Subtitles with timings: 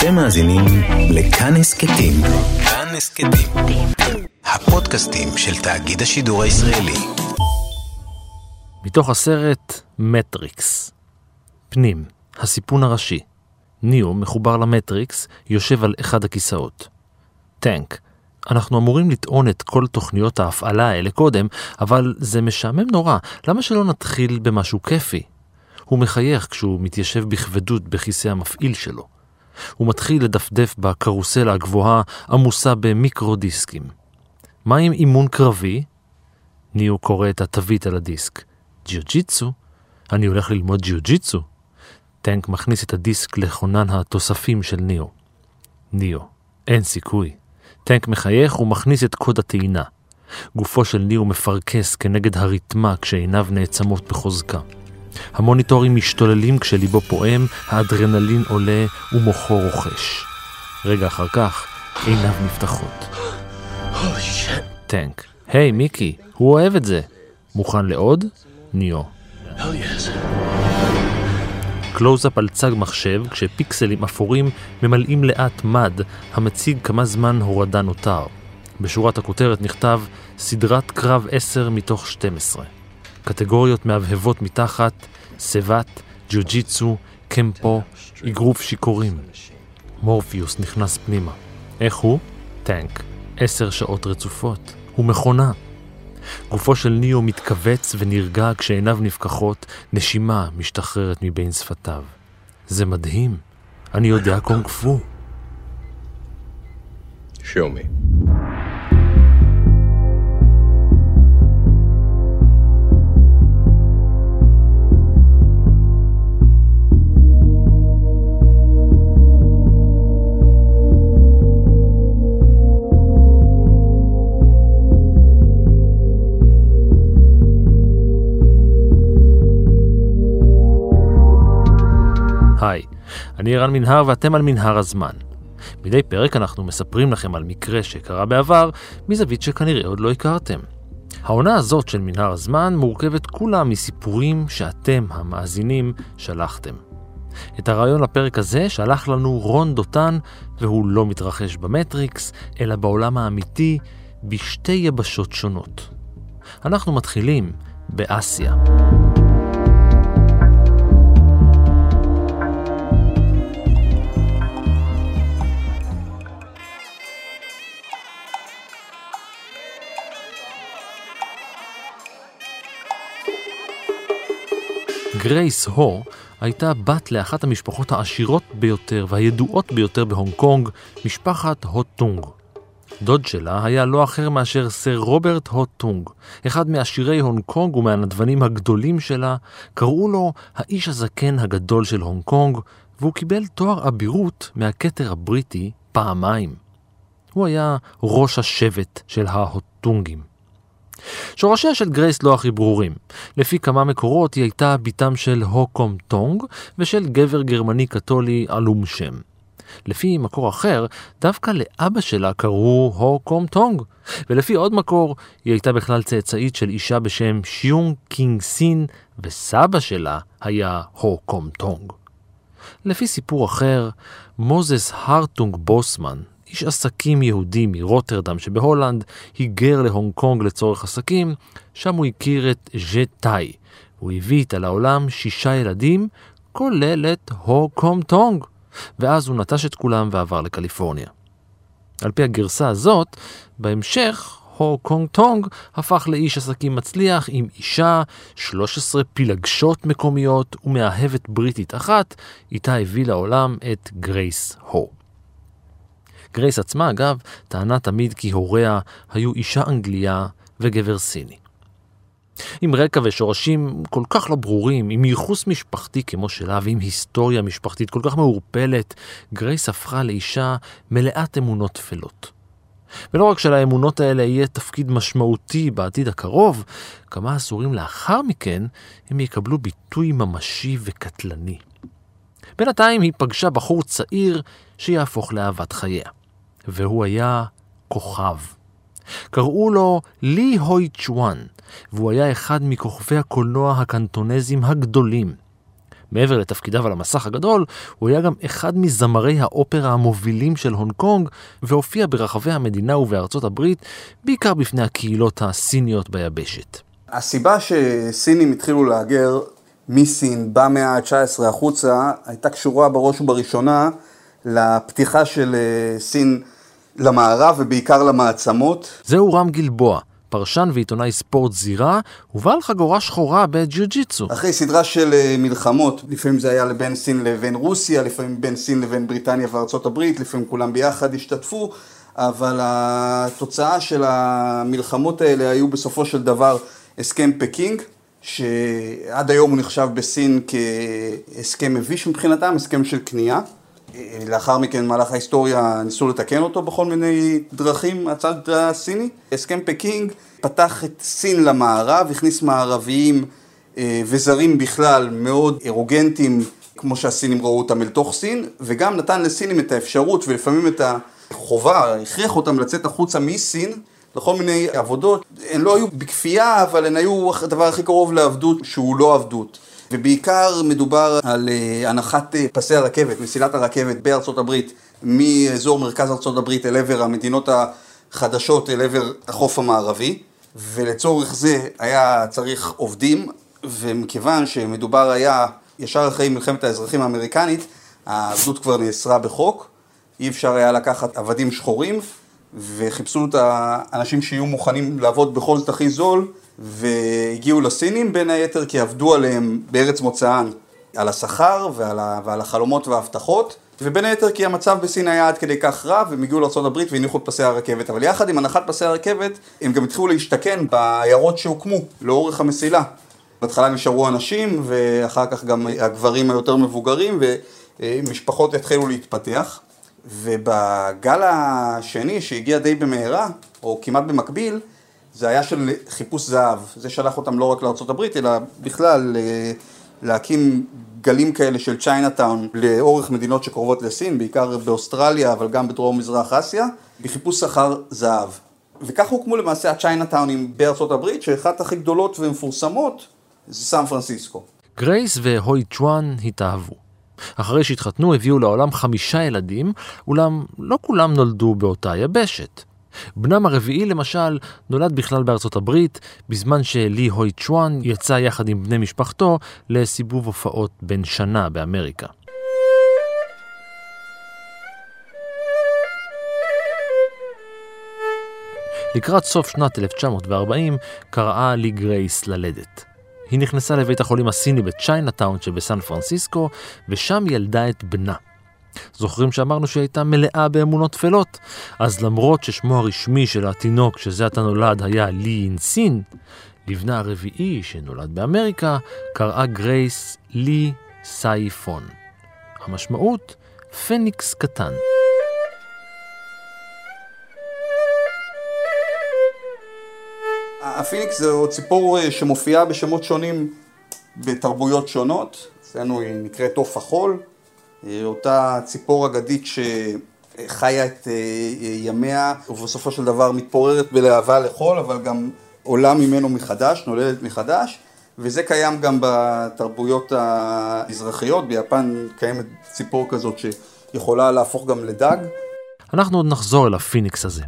[0.00, 0.64] אתם מאזינים
[1.10, 2.12] לכאן הסכתים.
[2.64, 3.86] כאן הסכתים.
[4.44, 6.96] הפודקאסטים של תאגיד השידור הישראלי.
[8.84, 10.90] מתוך הסרט מטריקס.
[11.68, 12.04] פנים,
[12.38, 13.18] הסיפון הראשי.
[13.82, 16.88] ניאו מחובר למטריקס, יושב על אחד הכיסאות.
[17.58, 17.98] טנק,
[18.50, 21.46] אנחנו אמורים לטעון את כל תוכניות ההפעלה האלה קודם,
[21.80, 25.22] אבל זה משעמם נורא, למה שלא נתחיל במשהו כיפי?
[25.84, 29.19] הוא מחייך כשהוא מתיישב בכבדות בכיסא המפעיל שלו.
[29.76, 33.82] הוא מתחיל לדפדף בקרוסלה הגבוהה עמוסה במיקרו-דיסקים.
[34.64, 35.82] מה עם אימון קרבי?
[36.74, 38.44] ניו קורא את התווית על הדיסק.
[38.84, 39.52] ג'יוג'יצו?
[40.12, 41.42] אני הולך ללמוד ג'יוג'יצו.
[42.22, 45.04] טנק מכניס את הדיסק לכונן התוספים של ניו.
[45.92, 46.18] ניו,
[46.68, 47.34] אין סיכוי.
[47.84, 49.82] טנק מחייך ומכניס את קוד הטעינה.
[50.56, 54.58] גופו של ניו מפרכס כנגד הריתמה כשעיניו נעצמות בחוזקה.
[55.34, 60.24] המוניטורים משתוללים כשליבו פועם, האדרנלין עולה ומוחו רוכש.
[60.84, 61.66] רגע אחר כך,
[62.06, 63.16] עיניו נפתחות.
[64.86, 67.00] טנק, היי מיקי, הוא אוהב את זה.
[67.54, 68.24] מוכן לעוד?
[68.74, 69.02] ניאו.
[71.92, 74.50] קלוזאפ על צג מחשב כשפיקסלים אפורים
[74.82, 76.00] ממלאים לאט מד
[76.34, 78.26] המציג כמה זמן הורדה נותר.
[78.80, 80.00] בשורת הכותרת נכתב
[80.38, 82.79] סדרת קרב 10 מתוך 12.
[83.24, 85.06] קטגוריות מהבהבות מתחת,
[85.38, 86.96] סבת, ג'ו-ג'יצו,
[87.28, 87.82] קמפו,
[88.28, 89.18] אגרוף שיכורים.
[90.02, 91.32] מורפיוס נכנס פנימה.
[91.80, 92.18] איך הוא?
[92.62, 93.02] טנק.
[93.36, 94.74] עשר שעות רצופות.
[94.96, 95.52] הוא מכונה.
[96.48, 102.04] גופו של ניו מתכווץ ונרגע כשעיניו נפקחות, נשימה משתחררת מבין שפתיו.
[102.68, 103.36] זה מדהים.
[103.94, 105.00] אני יודע קונג פו.
[107.38, 108.29] Show me.
[132.60, 132.82] היי,
[133.38, 135.12] אני ערן מנהר ואתם על מנהר הזמן.
[135.84, 138.70] מדי פרק אנחנו מספרים לכם על מקרה שקרה בעבר,
[139.08, 140.58] מזווית שכנראה עוד לא הכרתם.
[141.22, 146.74] העונה הזאת של מנהר הזמן מורכבת כולה מסיפורים שאתם, המאזינים, שלחתם.
[147.58, 150.18] את הרעיון לפרק הזה שלח לנו רון דותן,
[150.60, 153.78] והוא לא מתרחש במטריקס, אלא בעולם האמיתי,
[154.24, 155.88] בשתי יבשות שונות.
[156.64, 157.52] אנחנו מתחילים
[157.88, 158.54] באסיה.
[175.18, 176.04] גרייס הו
[176.40, 180.68] הייתה בת לאחת המשפחות העשירות ביותר והידועות ביותר בהונג קונג,
[181.04, 182.26] משפחת הוטונג.
[183.02, 186.10] דוד שלה היה לא אחר מאשר סר רוברט הוטונג,
[186.46, 189.36] אחד מעשירי הונג קונג ומהנדבנים הגדולים שלה,
[189.74, 192.58] קראו לו האיש הזקן הגדול של הונג קונג,
[193.00, 196.54] והוא קיבל תואר אבירות מהכתר הבריטי פעמיים.
[197.32, 200.29] הוא היה ראש השבט של ההוטונגים.
[201.36, 202.92] שורשיה של גרייס לא הכי ברורים.
[203.36, 206.42] לפי כמה מקורות היא הייתה בתם של הוקום טונג
[206.78, 209.14] ושל גבר גרמני קתולי עלום שם.
[209.86, 210.86] לפי מקור אחר,
[211.20, 213.82] דווקא לאבא שלה קראו הוקום טונג,
[214.30, 218.86] ולפי עוד מקור, היא הייתה בכלל צאצאית של אישה בשם שיונג קינג סין,
[219.24, 221.92] וסבא שלה היה הוקום טונג.
[222.84, 223.90] לפי סיפור אחר,
[224.38, 226.18] מוזס הרטונג בוסמן,
[226.50, 229.04] איש עסקים יהודי מרוטרדם שבהולנד,
[229.38, 231.34] היגר להונג קונג לצורך עסקים,
[231.74, 233.52] שם הוא הכיר את ז'ה טאי.
[233.98, 236.08] הוא הביא איתה לעולם שישה ילדים,
[236.52, 238.44] כולל את הו קום טונג,
[238.98, 241.06] ואז הוא נטש את כולם ועבר לקליפורניה.
[242.02, 243.16] על פי הגרסה הזאת,
[243.58, 248.02] בהמשך הו קונג טונג הפך לאיש עסקים מצליח עם אישה,
[248.36, 252.14] 13 פילגשות מקומיות ומאהבת בריטית אחת,
[252.52, 254.99] איתה הביא לעולם את גרייס הו.
[256.34, 257.18] גרייס עצמה, אגב,
[257.48, 258.78] טענה תמיד כי הוריה
[259.12, 260.26] היו אישה אנגליה
[260.60, 261.36] וגבר סיני.
[262.60, 267.90] עם רקע ושורשים כל כך לא ברורים, עם ייחוס משפחתי כמו שלה ועם היסטוריה משפחתית
[267.90, 268.94] כל כך מעורפלת,
[269.34, 270.56] גרייס הפכה לאישה
[270.90, 272.32] מלאת אמונות טפלות.
[273.14, 276.64] ולא רק שלאמונות האלה יהיה תפקיד משמעותי בעתיד הקרוב,
[277.10, 278.62] כמה עשורים לאחר מכן
[279.10, 281.58] הם יקבלו ביטוי ממשי וקטלני.
[282.58, 284.42] בינתיים היא פגשה בחור צעיר
[284.78, 286.19] שיהפוך לאהבת חייה.
[286.68, 287.44] והוא היה
[287.88, 288.36] כוכב.
[289.30, 291.38] קראו לו לי הוי צ'ואן,
[291.92, 295.34] והוא היה אחד מכוכבי הקולנוע הקנטונזים הגדולים.
[296.12, 297.64] מעבר לתפקידיו על המסך הגדול,
[297.98, 301.28] הוא היה גם אחד מזמרי האופרה המובילים של הונג קונג,
[301.62, 303.78] והופיע ברחבי המדינה ובארצות הברית,
[304.24, 306.78] בעיקר בפני הקהילות הסיניות ביבשת.
[307.08, 309.40] הסיבה שסינים התחילו להגר
[309.88, 313.90] מסין במאה ה-19 החוצה, הייתה קשורה בראש ובראשונה
[314.44, 316.42] לפתיחה של אה, סין
[316.96, 318.88] למערב ובעיקר למעצמות.
[319.04, 322.00] זהו רם גלבוע, פרשן ועיתונאי ספורט זירה,
[322.34, 324.26] ובעל חגורה שחורה בג'יוג'יצו.
[324.32, 328.80] אחרי סדרה של אה, מלחמות, לפעמים זה היה בין סין לבין רוסיה, לפעמים בין סין
[328.80, 331.70] לבין בריטניה וארצות הברית, לפעמים כולם ביחד השתתפו,
[332.16, 336.56] אבל התוצאה של המלחמות האלה היו בסופו של דבר
[336.98, 337.82] הסכם פקינג,
[338.22, 343.40] שעד היום הוא נחשב בסין כהסכם מביש מבחינתם, הסכם של כניעה.
[344.28, 349.08] לאחר מכן, במהלך ההיסטוריה, ניסו לתקן אותו בכל מיני דרכים מהצד הסיני.
[349.32, 353.24] הסכם פקינג פתח את סין למערב, הכניס מערביים
[353.78, 356.44] אה, וזרים בכלל מאוד אירוגנטיים,
[356.76, 360.80] כמו שהסינים ראו אותם אל תוך סין, וגם נתן לסינים את האפשרות ולפעמים את
[361.30, 363.72] החובה, הכריח אותם לצאת החוצה מסין.
[364.16, 368.96] לכל מיני עבודות, הן לא היו בכפייה, אבל הן היו הדבר הכי קרוב לעבדות שהוא
[368.96, 369.58] לא עבדות.
[369.92, 374.72] ובעיקר מדובר על אה, הנחת אה, פסי הרכבת, מסילת הרכבת בארצות הברית,
[375.02, 377.48] מאזור מרכז ארצות הברית אל עבר המדינות
[378.12, 380.22] החדשות, אל עבר החוף המערבי,
[380.56, 383.28] ולצורך זה היה צריך עובדים,
[383.64, 385.46] ומכיוון שמדובר היה
[385.78, 387.66] ישר אחרי מלחמת האזרחים האמריקנית,
[388.06, 389.68] העבדות כבר נאסרה בחוק,
[390.20, 392.00] אי אפשר היה לקחת עבדים שחורים,
[392.76, 396.28] וחיפשו את האנשים שיהיו מוכנים לעבוד בכל זאת הכי זול,
[396.60, 400.50] והגיעו לסינים בין היתר כי עבדו עליהם בארץ מוצאן,
[400.96, 405.60] על השכר ועל, ה, ועל החלומות וההבטחות, ובין היתר כי המצב בסין היה עד כדי
[405.60, 407.90] כך רע, והם הגיעו לארה"ב והניחו את פסי הרכבת.
[407.90, 412.82] אבל יחד עם הנחת פסי הרכבת, הם גם התחילו להשתכן בעיירות שהוקמו לאורך המסילה.
[413.42, 417.20] בהתחלה נשארו אנשים, ואחר כך גם הגברים היותר מבוגרים,
[417.80, 419.60] ומשפחות התחילו להתפתח.
[420.06, 423.28] ובגל השני, שהגיע די במהרה,
[423.62, 424.60] או כמעט במקביל,
[425.20, 426.58] זה היה של חיפוש זהב.
[426.76, 428.30] זה שלח אותם לא רק לארה"ב, אלא
[428.60, 429.16] בכלל
[430.02, 430.66] להקים
[431.00, 436.66] גלים כאלה של צ'יינאטאון לאורך מדינות שקרובות לסין, בעיקר באוסטרליה, אבל גם בדרום מזרח אסיה,
[437.00, 438.28] בחיפוש אחר זהב.
[438.82, 440.54] וכך הוקמו למעשה הצ'יינאטאונים
[440.90, 443.06] הברית, שאחת הכי גדולות ומפורסמות
[443.48, 444.42] זה סן פרנסיסקו.
[444.78, 446.74] גרייס והוי צ'ואן התאהבו.
[447.36, 449.72] אחרי שהתחתנו הביאו לעולם חמישה ילדים,
[450.08, 452.69] אולם לא כולם נולדו באותה יבשת.
[453.16, 454.38] בנם הרביעי למשל
[454.70, 459.38] נולד בכלל בארצות הברית, בזמן שלי הוי צ'ואן יצא יחד עם בני משפחתו
[459.70, 462.06] לסיבוב הופעות בן שנה באמריקה.
[468.94, 470.76] לקראת סוף שנת 1940
[471.10, 472.84] קראה לי גרייס ללדת.
[473.30, 476.48] היא נכנסה לבית החולים הסיני בצ'יינאטאון שבסן פרנסיסקו,
[476.88, 478.14] ושם ילדה את בנה.
[478.94, 481.38] זוכרים שאמרנו שהיא הייתה מלאה באמונות טפלות?
[481.78, 486.02] אז למרות ששמו הרשמי של התינוק שזה עתה נולד היה לי אינסין,
[486.68, 488.78] לבנה הרביעי שנולד באמריקה
[489.14, 490.72] קראה גרייס לי
[491.04, 491.82] סייפון.
[492.64, 493.34] המשמעות,
[493.86, 494.72] פניקס קטן.
[500.62, 503.54] הפיניקס זו ציפור אה, שמופיעה בשמות שונים
[504.16, 507.22] בתרבויות שונות, אצלנו היא נקראת עוף החול,
[508.04, 511.12] אותה ציפור אגדית שחיה את אה,
[511.60, 515.30] ימיה ובסופו של דבר מתפוררת בלהבה לחול, אבל גם
[515.62, 517.78] עולה ממנו מחדש, נולדת מחדש,
[518.18, 525.16] וזה קיים גם בתרבויות האזרחיות, ביפן קיימת ציפור כזאת שיכולה להפוך גם לדג.
[525.94, 527.42] אנחנו עוד נחזור אל הפיניקס הזה.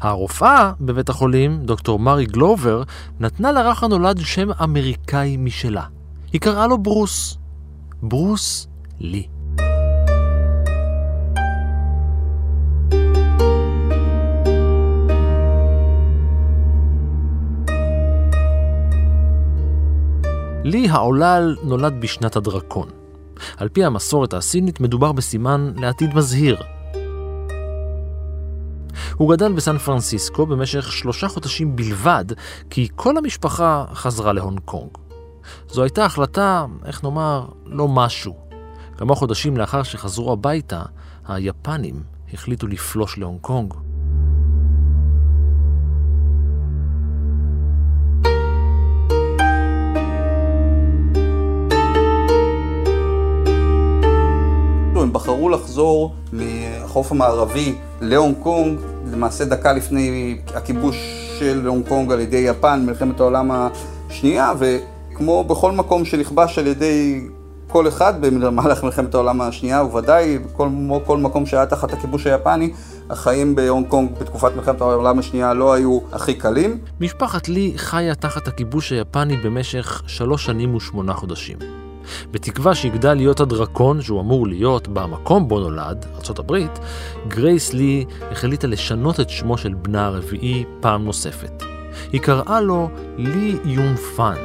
[0.00, 2.82] הרופאה בבית החולים, דוקטור מארי גלובר,
[3.20, 5.84] נתנה לרך הנולד שם אמריקאי משלה.
[6.32, 7.36] היא קראה לו ברוס.
[8.02, 8.66] ברוס
[9.00, 9.39] לי.
[20.64, 22.88] לי העולל נולד בשנת הדרקון.
[23.56, 26.62] על פי המסורת הסינית מדובר בסימן לעתיד מזהיר,
[29.14, 32.24] הוא גדל בסן פרנסיסקו במשך שלושה חודשים בלבד,
[32.70, 34.90] כי כל המשפחה חזרה להונג קונג.
[35.68, 38.36] זו הייתה החלטה, איך נאמר, לא משהו.
[38.96, 40.82] כמה חודשים לאחר שחזרו הביתה,
[41.28, 42.02] היפנים
[42.32, 43.74] החליטו לפלוש להונג קונג.
[55.10, 58.80] הם בחרו לחזור מהחוף המערבי להונג קונג
[59.12, 60.96] למעשה דקה לפני הכיבוש
[61.38, 67.20] של הונג קונג על ידי יפן, מלחמת העולם השנייה, וכמו בכל מקום שנכבש על ידי
[67.68, 70.68] כל אחד במהלך מלחמת העולם השנייה, וודאי כל,
[71.06, 72.72] כל מקום שהיה תחת הכיבוש היפני,
[73.10, 76.78] החיים בהונג קונג בתקופת מלחמת העולם השנייה לא היו הכי קלים.
[77.00, 81.79] משפחת לי חיה תחת הכיבוש היפני במשך שלוש שנים ושמונה חודשים.
[82.30, 86.56] בתקווה שיגדל להיות הדרקון שהוא אמור להיות במקום בו נולד, ארה"ב,
[87.28, 91.62] גרייס לי החליטה לשנות את שמו של בנה הרביעי פעם נוספת.
[92.12, 94.36] היא קראה לו לי יון פאן,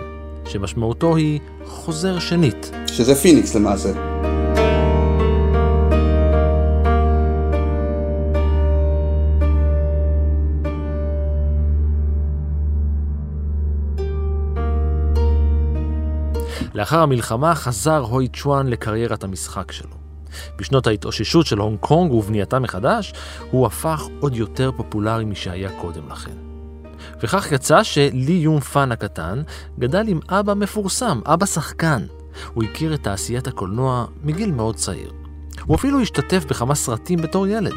[0.45, 2.71] שמשמעותו היא חוזר שנית.
[2.87, 4.24] שזה פיניקס למעשה.
[16.75, 19.95] לאחר המלחמה חזר הוי צ'ואן לקריירת המשחק שלו.
[20.57, 23.13] בשנות ההתאוששות של הונג קונג ובנייתה מחדש,
[23.51, 26.31] הוא הפך עוד יותר פופולרי משהיה קודם לכן.
[27.23, 29.41] וכך יצא שלי יון פאן הקטן
[29.79, 32.05] גדל עם אבא מפורסם, אבא שחקן.
[32.53, 35.11] הוא הכיר את תעשיית הקולנוע מגיל מאוד צעיר.
[35.65, 37.73] הוא אפילו השתתף בכמה סרטים בתור ילד.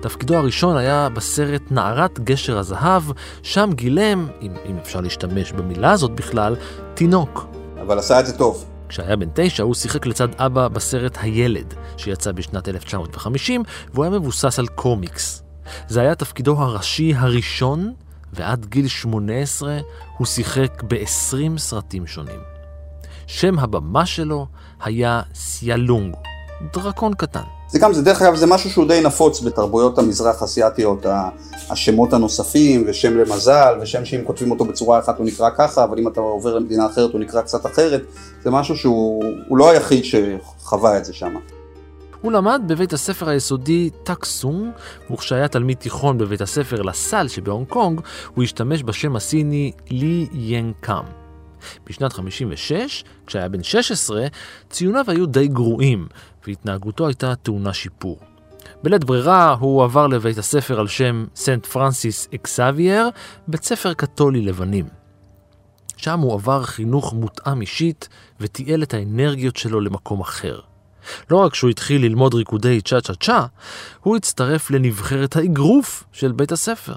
[0.00, 3.02] תפקידו הראשון היה בסרט נערת גשר הזהב,
[3.42, 6.56] שם גילם, אם, אם אפשר להשתמש במילה הזאת בכלל,
[6.94, 7.56] תינוק.
[7.86, 8.64] אבל עשה את זה טוב.
[8.88, 13.62] כשהיה בן תשע הוא שיחק לצד אבא בסרט הילד, שיצא בשנת 1950,
[13.94, 15.42] והוא היה מבוסס על קומיקס.
[15.88, 17.94] זה היה תפקידו הראשי הראשון,
[18.32, 19.78] ועד גיל 18
[20.18, 22.40] הוא שיחק ב-20 סרטים שונים.
[23.26, 24.46] שם הבמה שלו
[24.80, 26.16] היה סיאלונג,
[26.72, 27.40] דרקון קטן.
[27.68, 31.06] זה גם, זה דרך אגב, זה משהו שהוא די נפוץ בתרבויות המזרח אסיאתיות,
[31.70, 36.08] השמות הנוספים, ושם למזל, ושם שאם כותבים אותו בצורה אחת הוא נקרא ככה, אבל אם
[36.08, 38.02] אתה עובר למדינה אחרת הוא נקרא קצת אחרת,
[38.42, 41.34] זה משהו שהוא לא היחיד שחווה את זה שם.
[42.22, 44.72] הוא למד בבית הספר היסודי טקסונג,
[45.10, 48.00] וכשהיה תלמיד תיכון בבית הספר לסל שבהונג קונג,
[48.34, 51.25] הוא השתמש בשם הסיני לי ינג קאם.
[51.86, 54.26] בשנת 56, כשהיה בן 16,
[54.70, 56.08] ציוניו היו די גרועים,
[56.46, 58.20] והתנהגותו הייתה טעונה שיפור.
[58.82, 63.08] בלית ברירה הוא עבר לבית הספר על שם סנט פרנסיס אקסאבייר,
[63.48, 64.88] בית ספר קתולי לבנים.
[65.96, 68.08] שם הוא עבר חינוך מותאם אישית
[68.40, 70.60] ותיעל את האנרגיות שלו למקום אחר.
[71.30, 73.46] לא רק שהוא התחיל ללמוד ריקודי צ'ה צ'ה צ'ה,
[74.00, 76.94] הוא הצטרף לנבחרת האגרוף של בית הספר.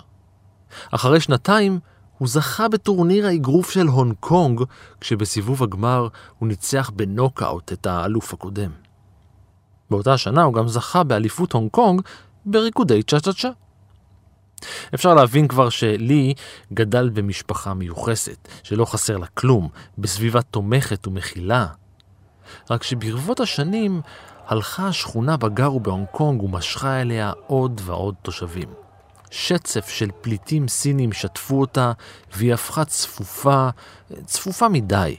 [0.92, 1.80] אחרי שנתיים
[2.20, 4.62] הוא זכה בטורניר האגרוף של הונג קונג,
[5.02, 6.08] כשבסיבוב הגמר
[6.40, 8.72] הוא ניצח בנוקאוט את האלוף הקודם.
[9.90, 12.02] באותה השנה הוא גם זכה באליפות הונג קונג
[12.46, 13.50] בריקודי צ'ה צ'ה צ'ה.
[14.94, 16.34] אפשר להבין כבר שלי
[16.74, 21.68] גדל במשפחה מיוחסת, שלא חסר לה כלום, בסביבה תומכת ומכילה.
[22.70, 24.02] רק שברבות השנים
[24.48, 28.89] הלכה השכונה בה גרו בהונג קונג ומשכה אליה עוד ועוד תושבים.
[29.30, 31.92] שצף של פליטים סינים שטפו אותה,
[32.36, 33.70] והיא הפכה צפופה,
[34.26, 35.16] צפופה מדי.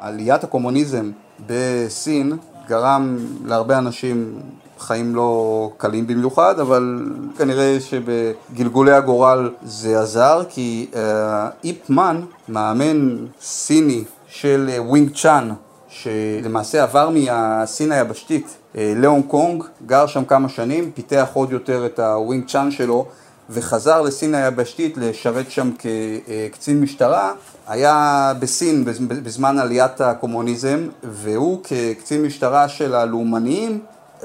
[0.00, 1.10] עליית הקומוניזם
[1.46, 4.40] בסין גרם להרבה אנשים
[4.78, 13.16] חיים לא קלים במיוחד, אבל כנראה שבגלגולי הגורל זה עזר, כי אה, איפ מן, מאמן
[13.40, 15.50] סיני של ווינג צ'אן,
[15.88, 21.98] שלמעשה עבר מהסין היבשתית אה, להונג קונג, גר שם כמה שנים, פיתח עוד יותר את
[21.98, 23.06] הווינג צ'אן שלו
[23.50, 27.32] וחזר לסין היבשתית לשרת שם כקצין משטרה,
[27.66, 33.80] היה בסין בזמן עליית הקומוניזם והוא כקצין משטרה של הלאומניים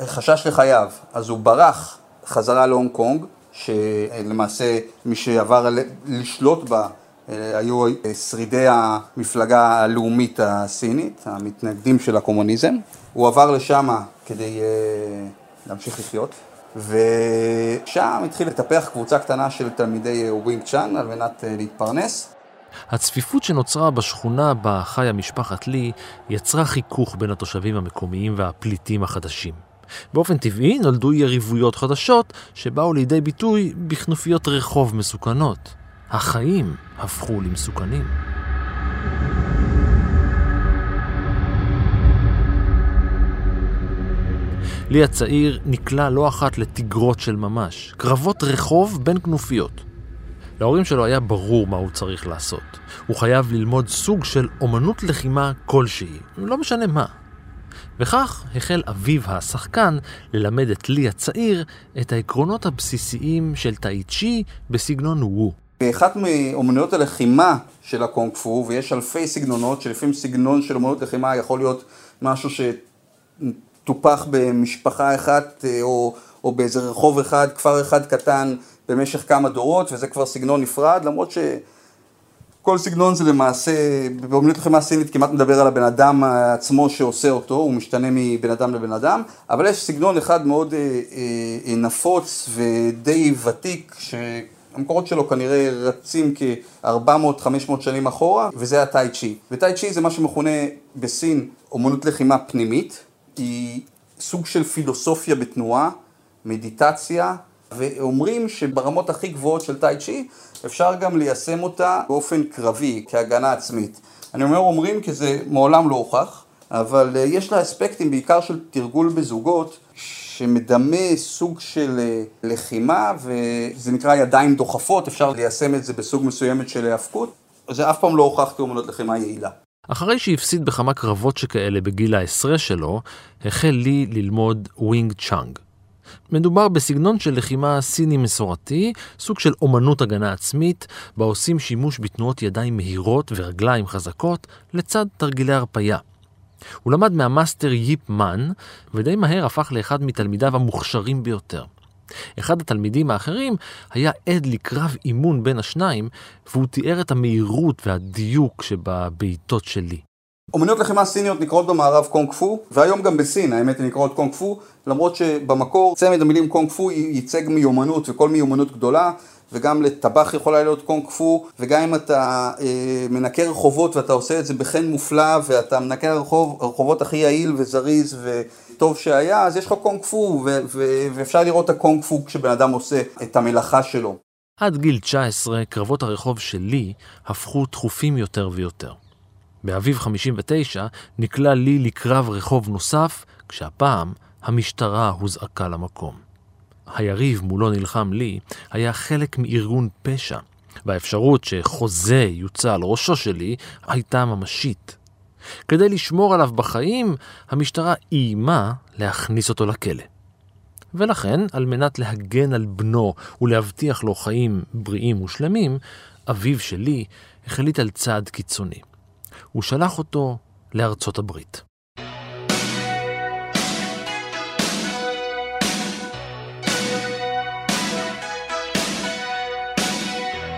[0.06, 5.70] חשש לחייו, אז הוא ברח חזרה להונג קונג, שלמעשה מי שעבר
[6.08, 6.88] לשלוט בה אה,
[7.28, 12.76] היו אה, שרידי המפלגה הלאומית הסינית, המתנגדים של הקומוניזם.
[13.14, 13.90] הוא עבר לשם
[14.26, 15.28] כדי אה,
[15.68, 16.36] להמשיך לחיות,
[16.76, 22.34] ושם התחיל לטפח קבוצה קטנה של תלמידי ווינג צ'אן על מנת להתפרנס.
[22.90, 25.92] הצפיפות שנוצרה בשכונה בה חיה משפחת לי
[26.30, 29.54] יצרה חיכוך בין התושבים המקומיים והפליטים החדשים.
[30.14, 35.83] באופן טבעי נולדו יריבויות חדשות שבאו לידי ביטוי בכנופיות רחוב מסוכנות.
[36.14, 38.08] החיים הפכו למסוכנים.
[44.90, 49.84] לי הצעיר נקלע לא אחת לתגרות של ממש, קרבות רחוב בין כנופיות.
[50.60, 52.80] להורים שלו היה ברור מה הוא צריך לעשות.
[53.08, 57.06] הוא חייב ללמוד סוג של אומנות לחימה כלשהי, לא משנה מה.
[58.00, 59.98] וכך החל אביו השחקן
[60.34, 61.66] ללמד את לי הצעיר
[62.02, 65.63] את העקרונות הבסיסיים של טאי צ'י בסגנון וו.
[65.84, 71.60] באחת מאומנויות הלחימה של הקונג פו, ויש אלפי סגנונות, שלפעמים סגנון של אומנות לחימה יכול
[71.60, 71.84] להיות
[72.22, 72.50] משהו
[73.84, 78.56] שטופח במשפחה אחת אה, או, או באיזה רחוב אחד, כפר אחד קטן
[78.90, 81.34] במשך כמה דורות, וזה כבר סגנון נפרד, למרות
[82.62, 83.72] כל סגנון זה למעשה,
[84.30, 88.74] באומנות לחימה סינית כמעט מדבר על הבן אדם עצמו שעושה אותו, הוא משתנה מבן אדם
[88.74, 91.02] לבן אדם, אבל יש סגנון אחד מאוד אה,
[91.68, 93.96] אה, נפוץ ודי ותיק,
[94.74, 99.38] שהמקורות שלו כנראה רצים כ-400-500 שנים אחורה, וזה הטאי צ'י.
[99.52, 100.50] וטאי צ'י זה מה שמכונה
[100.96, 103.04] בסין אומנות לחימה פנימית,
[103.38, 103.82] היא
[104.20, 105.90] סוג של פילוסופיה בתנועה,
[106.46, 107.36] מדיטציה,
[107.72, 110.28] ואומרים שברמות הכי גבוהות של טאי צ'י
[110.66, 114.02] אפשר גם ליישם אותה באופן קרבי, כהגנה עצמית.
[114.34, 118.60] אני אומר אומרים כי זה מעולם לא הוכח, אבל אה, יש לה אספקטים בעיקר של
[118.72, 119.78] תרגול בזוגות,
[120.38, 126.70] שמדמה סוג של אה, לחימה, וזה נקרא ידיים דוחפות, אפשר ליישם את זה בסוג מסוימת
[126.70, 127.34] של היאבקות.
[127.72, 129.50] זה אף פעם לא הוכח כאומנות לחימה יעילה.
[129.88, 133.02] אחרי שהפסיד בכמה קרבות שכאלה בגיל העשרה שלו,
[133.46, 135.60] החל לי ללמוד ווינג צ'אנג.
[136.32, 140.88] מדובר בסגנון של לחימה סיני מסורתי, סוג של אומנות הגנה עצמית,
[141.18, 145.98] בה עושים שימוש בתנועות ידיים מהירות ורגליים חזקות, לצד תרגילי הרפייה.
[146.84, 148.52] הוא למד מהמאסטר ייפ מן,
[148.94, 151.64] ודי מהר הפך לאחד מתלמידיו המוכשרים ביותר.
[152.40, 153.56] אחד התלמידים האחרים
[153.92, 156.10] היה עד לקרב אימון בין השניים,
[156.54, 159.98] והוא תיאר את המהירות והדיוק שבבעיטות של לי.
[160.54, 164.60] אומנויות לחימה סיניות נקראות במערב קונג פו, והיום גם בסין האמת הן נקראות קונג פו,
[164.88, 169.12] למרות שבמקור צמד המילים קונג פו ייצג מיומנות וכל מיומנות גדולה,
[169.54, 174.46] וגם לטבח יכולה להיות קונג פו, וגם אם אתה אה, מנקה רחובות ואתה עושה את
[174.46, 179.74] זה בחן מופלא, ואתה מנקה רחוב, רחובות הכי יעיל וזריז וטוב שהיה, אז יש לך
[179.74, 184.18] קונג פו, ו- ו- ואפשר לראות את הקונג פו כשבן אדם עושה את המלאכה שלו.
[184.60, 186.94] עד גיל 19, קרבות הרחוב שלי
[187.26, 188.94] הפכו תכופים יותר ויותר.
[189.64, 190.88] באביב 59
[191.20, 196.33] נקלע לי לקרב רחוב נוסף, כשהפעם המשטרה הוזעקה למקום.
[196.96, 198.40] היריב מולו נלחם לי
[198.72, 200.40] היה חלק מארגון פשע,
[200.86, 203.56] והאפשרות שחוזה יוצא על ראשו שלי
[203.88, 204.98] הייתה ממשית.
[205.68, 207.16] כדי לשמור עליו בחיים,
[207.50, 210.04] המשטרה איימה להכניס אותו לכלא.
[210.94, 215.78] ולכן, על מנת להגן על בנו ולהבטיח לו חיים בריאים ושלמים,
[216.30, 217.06] אביו שלי
[217.48, 218.80] החליט על צעד קיצוני.
[219.52, 220.38] הוא שלח אותו
[220.74, 221.73] לארצות הברית.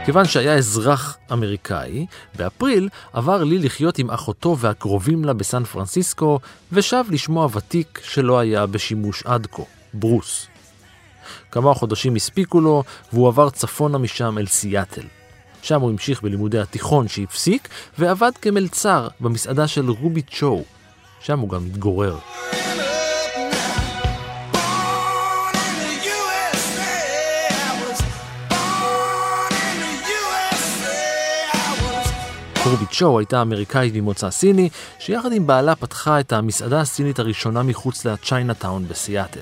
[0.05, 6.39] כיוון שהיה אזרח אמריקאי, באפריל עבר לי לחיות עם אחותו והקרובים לה בסן פרנסיסקו,
[6.71, 9.63] ושב לשמוע ותיק שלא היה בשימוש עד כה,
[9.93, 10.47] ברוס.
[11.51, 15.05] כמה חודשים הספיקו לו, והוא עבר צפונה משם אל סיאטל.
[15.61, 20.63] שם הוא המשיך בלימודי התיכון שהפסיק, ועבד כמלצר במסעדה של רובי צ'ו.
[21.19, 22.17] שם הוא גם התגורר.
[32.65, 38.05] רובי צ'ו הייתה אמריקאית ממוצא סיני, שיחד עם בעלה פתחה את המסעדה הסינית הראשונה מחוץ
[38.05, 39.39] לצ'יינאטאון בסיאטל.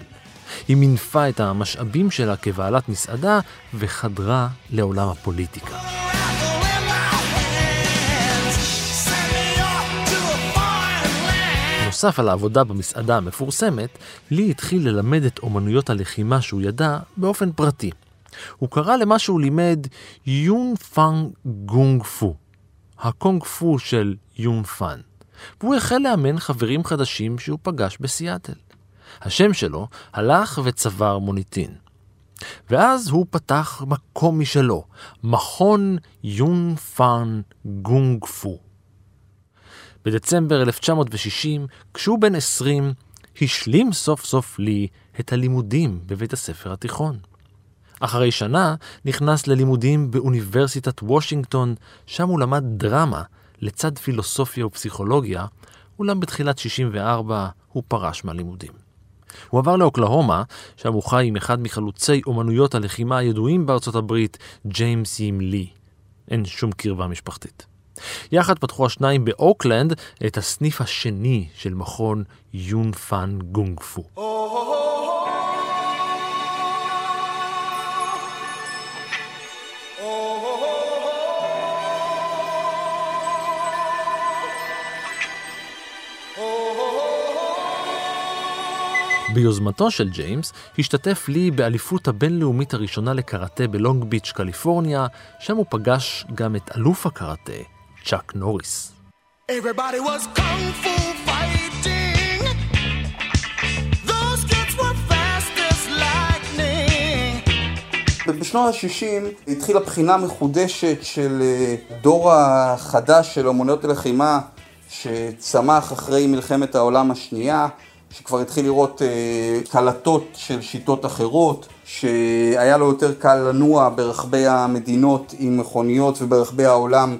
[0.67, 3.39] היא מינפה את המשאבים שלה כבעלת מסעדה
[3.73, 5.77] וחדרה לעולם הפוליטיקה.
[11.85, 13.97] נוסף על העבודה במסעדה המפורסמת,
[14.31, 17.91] לי התחיל ללמד את אומנויות הלחימה שהוא ידע באופן פרטי.
[18.57, 19.87] הוא קרא למה שהוא לימד
[20.25, 22.35] יון פאנג גונג פו,
[23.03, 24.99] הקונג פו של יון פאן,
[25.61, 28.53] והוא החל לאמן חברים חדשים שהוא פגש בסיאטל.
[29.21, 31.75] השם שלו הלך וצבר מוניטין.
[32.69, 34.83] ואז הוא פתח מקום משלו,
[35.23, 38.59] מכון יון פאן גונג פו.
[40.05, 42.93] בדצמבר 1960, כשהוא בן 20,
[43.41, 44.87] השלים סוף סוף לי
[45.19, 47.17] את הלימודים בבית הספר התיכון.
[48.03, 53.21] אחרי שנה נכנס ללימודים באוניברסיטת וושינגטון, שם הוא למד דרמה
[53.61, 55.45] לצד פילוסופיה ופסיכולוגיה,
[55.99, 58.71] אולם בתחילת 64 הוא פרש מהלימודים.
[59.49, 60.43] הוא עבר לאוקלהומה,
[60.77, 64.37] שם הוא חי עם אחד מחלוצי אומנויות הלחימה הידועים בארצות הברית,
[64.67, 65.67] ג'יימס ים לי.
[66.31, 67.65] אין שום קרבה משפחתית.
[68.31, 69.93] יחד פתחו השניים באוקלנד
[70.25, 74.03] את הסניף השני של מכון יון פאן גונג פו.
[89.33, 95.07] ביוזמתו של ג'יימס השתתף לי באליפות הבינלאומית הראשונה לקראטה בלונג ביץ', קליפורניה,
[95.39, 97.51] שם הוא פגש גם את אלוף הקראטה,
[98.05, 98.91] צ'אק נוריס.
[108.27, 114.39] ובשנות ה-60 התחילה בחינה מחודשת של אה, דור החדש של אמנויות הלחימה
[114.89, 117.67] שצמח אחרי מלחמת העולם השנייה,
[118.17, 125.33] שכבר התחיל לראות אה, קלטות של שיטות אחרות, שהיה לו יותר קל לנוע ברחבי המדינות
[125.39, 127.17] עם מכוניות וברחבי העולם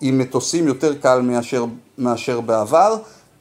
[0.00, 1.64] עם מטוסים יותר קל מאשר,
[1.98, 2.96] מאשר בעבר,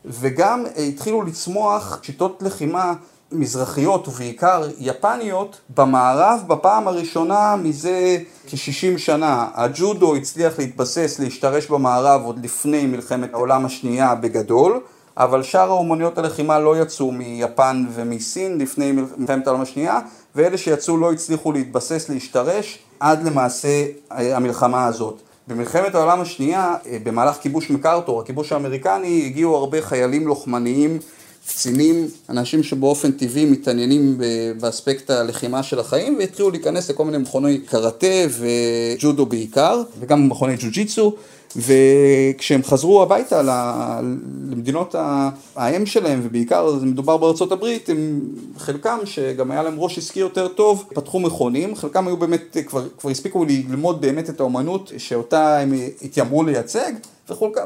[0.06, 2.94] וגם אה, התחילו לצמוח שיטות לחימה
[3.32, 9.48] מזרחיות ובעיקר יפניות במערב בפעם הראשונה מזה כ-60 שנה.
[9.54, 14.80] הג'ודו הצליח להתבסס, להשתרש במערב עוד לפני מלחמת העולם השנייה בגדול,
[15.18, 20.00] אבל שאר האומנויות הלחימה לא יצאו מיפן ומסין לפני מלחמת העולם השנייה,
[20.36, 25.22] ואלה שיצאו לא הצליחו להתבסס, להשתרש, עד למעשה אה, המלחמה הזאת.
[25.48, 31.00] במלחמת העולם השנייה, אה, במהלך כיבוש מקארתור, הכיבוש האמריקני, הגיעו הרבה חיילים לוחמניים
[31.48, 34.18] קצינים, אנשים שבאופן טבעי מתעניינים
[34.60, 41.16] באספקט הלחימה של החיים והתחילו להיכנס לכל מיני מכוני קראטה וג'ודו בעיקר וגם מכוני ג'ו-ג'יצו
[41.56, 43.42] וכשהם חזרו הביתה
[44.52, 44.96] למדינות
[45.56, 48.22] האם שלהם ובעיקר זה מדובר בארצות הברית הם
[48.58, 51.76] חלקם שגם היה להם ראש עסקי יותר טוב פתחו מכונים.
[51.76, 56.92] חלקם היו באמת כבר, כבר הספיקו ללמוד באמת את האומנות שאותה הם התיימרו לייצג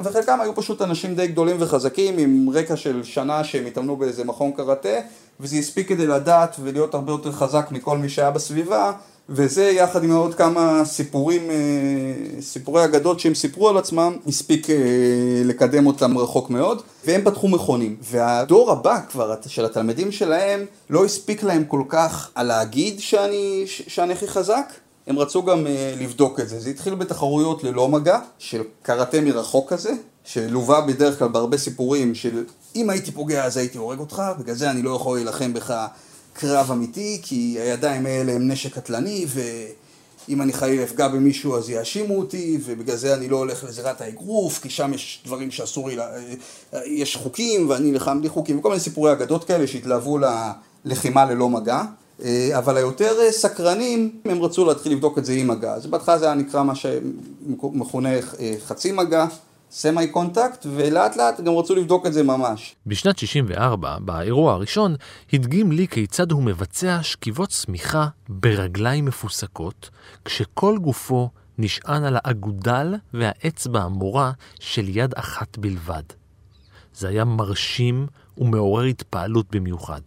[0.04, 4.52] וחלקם היו פשוט אנשים די גדולים וחזקים עם רקע של שנה שהם התאמנו באיזה מכון
[4.52, 5.00] קראטה
[5.40, 8.92] וזה הספיק כדי לדעת ולהיות הרבה יותר חזק מכל מי שהיה בסביבה
[9.30, 14.76] וזה יחד עם עוד כמה סיפורים, אה, סיפורי אגדות שהם סיפרו על עצמם, הספיק אה,
[15.46, 17.96] לקדם אותם רחוק מאוד, והם פתחו מכונים.
[18.02, 24.14] והדור הבא כבר של התלמידים שלהם לא הספיק להם כל כך על להגיד שאני, שאני
[24.14, 24.74] הכי חזק,
[25.08, 26.60] הם רצו גם uh, לבדוק את זה.
[26.60, 29.92] זה התחיל בתחרויות ללא מגע, של קראטה מרחוק כזה,
[30.24, 32.44] שלווה בדרך כלל בהרבה סיפורים של
[32.76, 35.86] אם הייתי פוגע אז הייתי הורג אותך, בגלל זה אני לא יכול להילחם בך
[36.38, 39.26] קרב אמיתי, כי הידיים האלה הם נשק קטלני,
[40.28, 44.60] ואם אני חלילה אפגע במישהו אז יאשימו אותי, ובגלל זה אני לא הולך לזירת האגרוף,
[44.60, 46.06] כי שם יש דברים שאסור לי, אה,
[46.86, 50.20] יש חוקים, ואני נלחם בלי חוקים, וכל מיני סיפורי אגדות כאלה שהתלהבו
[50.86, 51.82] ללחימה ללא מגע.
[52.24, 55.74] אה, אבל היותר אה, סקרנים, הם רצו להתחיל לבדוק את זה עם מגע.
[55.74, 58.10] אז בהתחלה זה היה נקרא מה שמכונה
[58.68, 59.26] חצי מגע,
[59.72, 62.76] semi contact, ולאט לאט גם רצו לבדוק את זה ממש.
[62.86, 64.96] בשנת 64, באירוע הראשון,
[65.34, 69.90] הדגים לי כיצד הוא מבצע שכיבות סמיכה ברגליים מפוסקות,
[70.26, 76.04] כשכל גופו נשען על האגודל והאצבע המורה של יד אחת בלבד.
[76.94, 80.02] זה היה מרשים ומעורר התפעלות במיוחד.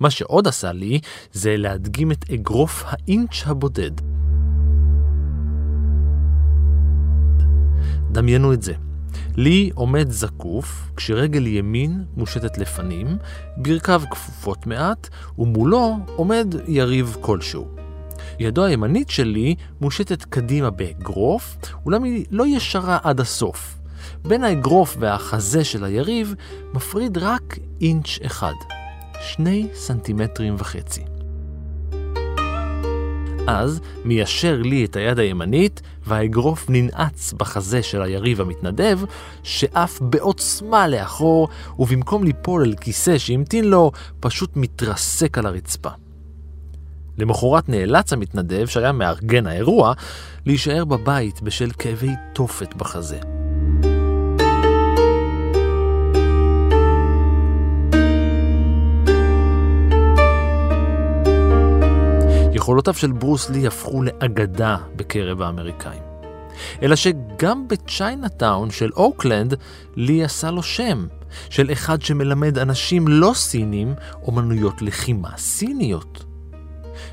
[0.00, 1.00] מה שעוד עשה לי
[1.32, 4.11] זה להדגים את אגרוף האינץ' הבודד.
[8.12, 8.72] דמיינו את זה.
[9.36, 13.16] לי עומד זקוף, כשרגל ימין מושטת לפנים,
[13.56, 17.68] ברכיו כפופות מעט, ומולו עומד יריב כלשהו.
[18.38, 23.78] ידו הימנית שלי מושטת קדימה באגרוף, אולם היא לא ישרה עד הסוף.
[24.24, 26.34] בין האגרוף והחזה של היריב
[26.74, 28.54] מפריד רק אינץ' אחד.
[29.20, 31.11] שני סנטימטרים וחצי.
[33.46, 39.00] אז מיישר לי את היד הימנית, והאגרוף ננעץ בחזה של היריב המתנדב,
[39.42, 45.90] שעף בעוצמה לאחור, ובמקום ליפול אל כיסא שהמתין לו, פשוט מתרסק על הרצפה.
[47.18, 49.92] למחרת נאלץ המתנדב, שהיה מארגן האירוע,
[50.46, 53.41] להישאר בבית בשל כאבי תופת בחזה.
[62.62, 66.02] יכולותיו של ברוס לי הפכו לאגדה בקרב האמריקאים.
[66.82, 69.54] אלא שגם בצ'יינאטאון של אוקלנד,
[69.96, 71.06] לי עשה לו שם,
[71.50, 76.24] של אחד שמלמד אנשים לא סינים אומנויות לחימה סיניות.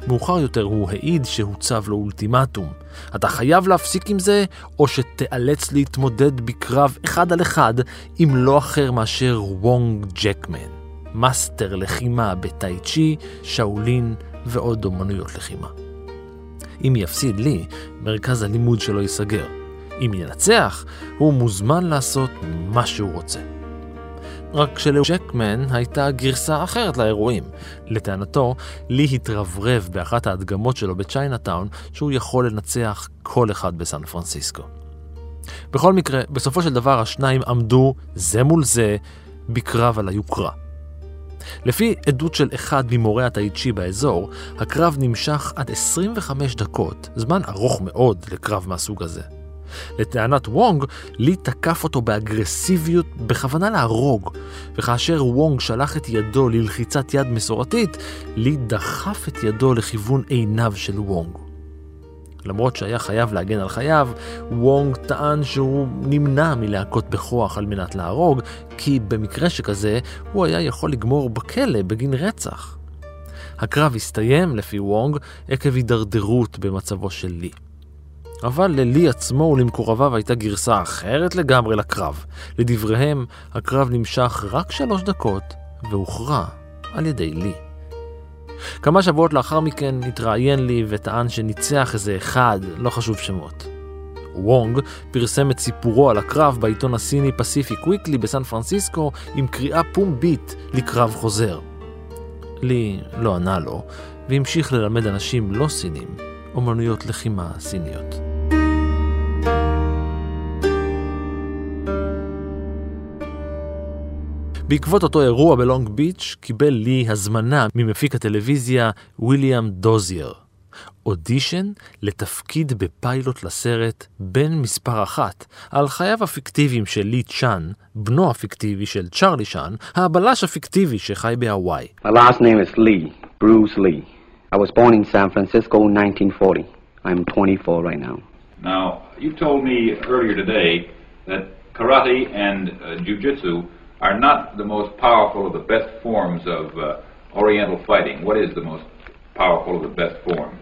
[0.07, 2.67] מאוחר יותר הוא העיד שהוצב לו אולטימטום.
[3.15, 4.45] אתה חייב להפסיק עם זה,
[4.79, 7.73] או שתיאלץ להתמודד בקרב אחד על אחד
[8.17, 10.69] עם לא אחר מאשר וונג ג'קמן,
[11.13, 15.67] מאסטר לחימה בטאי צ'י, שאולין ועוד אומנויות לחימה.
[16.83, 17.65] אם יפסיד לי,
[18.01, 19.45] מרכז הלימוד שלו ייסגר.
[20.01, 20.85] אם ינצח,
[21.17, 23.39] הוא מוזמן לעשות מה שהוא רוצה.
[24.53, 27.43] רק שלג'קמן הייתה גרסה אחרת לאירועים.
[27.87, 28.55] לטענתו,
[28.89, 34.63] לי התרברב באחת ההדגמות שלו בצ'יינאטאון שהוא יכול לנצח כל אחד בסן פרנסיסקו.
[35.71, 38.97] בכל מקרה, בסופו של דבר השניים עמדו זה מול זה
[39.49, 40.51] בקרב על היוקרה.
[41.65, 48.25] לפי עדות של אחד ממורי הטאיצ'י באזור, הקרב נמשך עד 25 דקות, זמן ארוך מאוד
[48.31, 49.21] לקרב מהסוג הזה.
[49.99, 50.85] לטענת וונג,
[51.17, 54.29] לי תקף אותו באגרסיביות בכוונה להרוג,
[54.75, 57.97] וכאשר וונג שלח את ידו ללחיצת יד מסורתית,
[58.35, 61.48] לי דחף את ידו לכיוון עיניו של וונג.
[62.45, 64.09] למרות שהיה חייב להגן על חייו,
[64.51, 68.41] וונג טען שהוא נמנע מלהכות בכוח על מנת להרוג,
[68.77, 69.99] כי במקרה שכזה
[70.33, 72.77] הוא היה יכול לגמור בכלא בגין רצח.
[73.59, 75.17] הקרב הסתיים, לפי וונג,
[75.49, 77.51] עקב הידרדרות במצבו של לי.
[78.43, 82.25] אבל ללי עצמו ולמקורביו הייתה גרסה אחרת לגמרי לקרב.
[82.57, 85.43] לדבריהם, הקרב נמשך רק שלוש דקות
[85.91, 86.45] והוכרע
[86.93, 87.68] על ידי לי.
[88.81, 93.67] כמה שבועות לאחר מכן התראיין לי וטען שניצח איזה אחד, לא חשוב שמות.
[94.35, 94.79] וונג
[95.11, 101.15] פרסם את סיפורו על הקרב בעיתון הסיני פסיפיק וויקלי בסן פרנסיסקו עם קריאה פומבית לקרב
[101.15, 101.59] חוזר.
[102.61, 103.83] לי לא ענה לו,
[104.29, 106.07] והמשיך ללמד אנשים לא סינים
[106.55, 108.28] אומנויות לחימה סיניות.
[114.69, 120.33] בעקבות אותו אירוע בלונג ביץ' קיבל לי הזמנה ממפיק הטלוויזיה ויליאם דוזייר.
[121.05, 121.65] אודישן
[122.01, 129.07] לתפקיד בפיילוט לסרט בן מספר אחת על חייו הפיקטיביים של לי צ'אן, בנו הפיקטיבי של
[129.07, 131.87] צ'רלי צ'אן, הבלש הפיקטיבי שחי בהוואי.
[132.05, 134.03] My last name is Lee, Bruce Lee.
[134.51, 136.65] I was born in San Francisco in 1940.
[137.05, 138.17] I'm 24 right now.
[138.61, 139.77] Now, you told me
[140.07, 140.71] earlier today
[141.25, 143.65] that karate and uh, jujitsu
[144.01, 147.01] are not the most powerful of the best forms of uh,
[147.35, 148.25] Oriental fighting.
[148.25, 148.85] What is the most
[149.35, 150.57] powerful of the best form?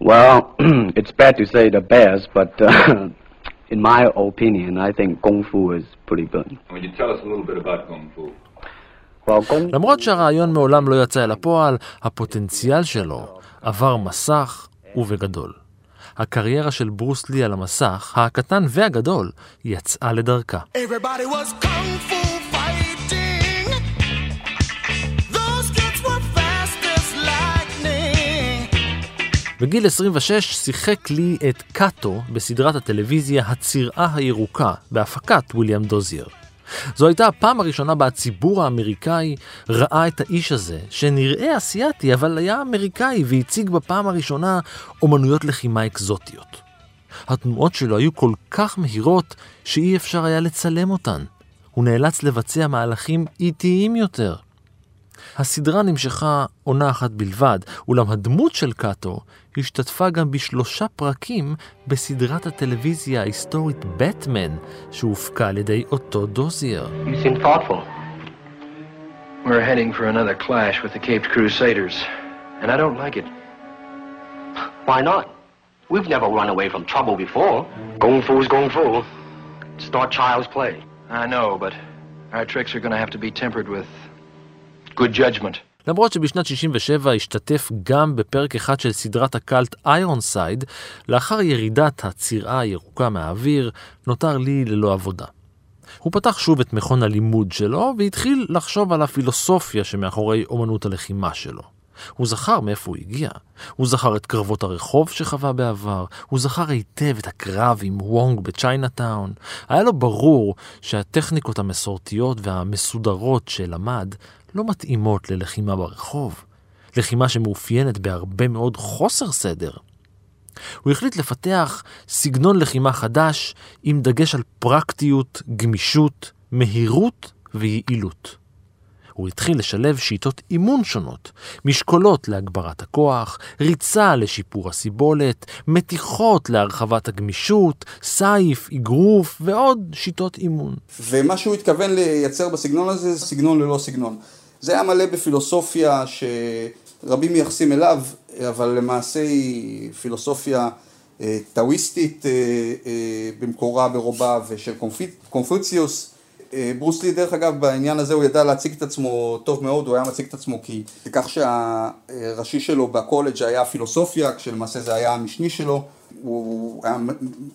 [0.00, 0.54] Well,
[0.98, 3.08] it's bad to say the best, but uh,
[3.70, 6.58] in my opinion, I think Kung Fu is pretty good.
[6.70, 8.32] Would you tell us a little bit about Kung Fu?
[9.72, 15.52] למרות שהרעיון מעולם לא יצא אל הפועל, הפוטנציאל שלו עבר מסך ובגדול.
[16.16, 19.30] הקריירה של ברוס לי על המסך, הקטן והגדול,
[19.64, 20.58] יצאה לדרכה.
[20.58, 22.33] Everybody was kung fu
[29.64, 36.26] בגיל 26 שיחק לי את קאטו בסדרת הטלוויזיה "הצירה הירוקה" בהפקת ויליאם דוזייר.
[36.96, 39.36] זו הייתה הפעם הראשונה בה הציבור האמריקאי
[39.68, 44.60] ראה את האיש הזה, שנראה אסיאתי אבל היה אמריקאי והציג בפעם הראשונה
[45.02, 46.60] אומנויות לחימה אקזוטיות.
[47.28, 51.24] התנועות שלו היו כל כך מהירות שאי אפשר היה לצלם אותן.
[51.70, 54.34] הוא נאלץ לבצע מהלכים איטיים יותר.
[55.38, 59.20] הסדרה נמשכה עונה אחת בלבד, אולם הדמות של קאטו
[59.56, 61.54] השתתפה גם בשלושה פרקים
[61.86, 64.56] בסדרת הטלוויזיה ההיסטורית בטמן,
[64.90, 66.88] שהופקה על ידי אותו דוזייר.
[67.06, 67.80] You seem thoughtful.
[69.46, 71.96] We're heading for another clash with the Caped Crusaders,
[72.60, 73.26] and I don't like it.
[74.86, 75.24] Why not?
[75.92, 77.56] We've never run away from trouble before.
[78.02, 78.84] Kung Fu's Kung Fu.
[79.76, 80.74] It's not child's play.
[81.22, 81.72] I know, but
[82.32, 83.88] our tricks are going to have to be tempered with
[85.00, 85.56] good judgment.
[85.86, 90.64] למרות שבשנת 67 השתתף גם בפרק אחד של סדרת הקאלט איירון סייד,
[91.08, 93.70] לאחר ירידת הצירה הירוקה מהאוויר,
[94.06, 95.26] נותר לי ללא עבודה.
[95.98, 101.62] הוא פתח שוב את מכון הלימוד שלו והתחיל לחשוב על הפילוסופיה שמאחורי אומנות הלחימה שלו.
[102.16, 103.28] הוא זכר מאיפה הוא הגיע,
[103.76, 109.32] הוא זכר את קרבות הרחוב שחווה בעבר, הוא זכר היטב את הקרב עם וונג בצ'יינאטאון.
[109.68, 114.14] היה לו ברור שהטכניקות המסורתיות והמסודרות שלמד
[114.54, 116.44] לא מתאימות ללחימה ברחוב,
[116.96, 119.70] לחימה שמאופיינת בהרבה מאוד חוסר סדר.
[120.82, 128.36] הוא החליט לפתח סגנון לחימה חדש עם דגש על פרקטיות, גמישות, מהירות ויעילות.
[129.12, 131.32] הוא התחיל לשלב שיטות אימון שונות,
[131.64, 140.74] משקולות להגברת הכוח, ריצה לשיפור הסיבולת, מתיחות להרחבת הגמישות, סייף, אגרוף ועוד שיטות אימון.
[141.00, 144.18] ומה שהוא התכוון לייצר בסגנון הזה זה סגנון ללא סגנון.
[144.64, 148.02] זה היה מלא בפילוסופיה שרבים מייחסים אליו,
[148.48, 150.68] אבל למעשה היא פילוסופיה
[151.20, 152.30] אה, טאוויסטית אה,
[152.86, 154.72] אה, במקורה ברובה ושל
[155.30, 156.10] קונפוציוס.
[156.78, 160.04] ברוס לי דרך אגב בעניין הזה הוא ידע להציג את עצמו טוב מאוד, הוא היה
[160.04, 165.82] מציג את עצמו כי כך שהראשי שלו בקולג' היה פילוסופיה, כשלמעשה זה היה המשני שלו,
[166.22, 166.96] הוא היה,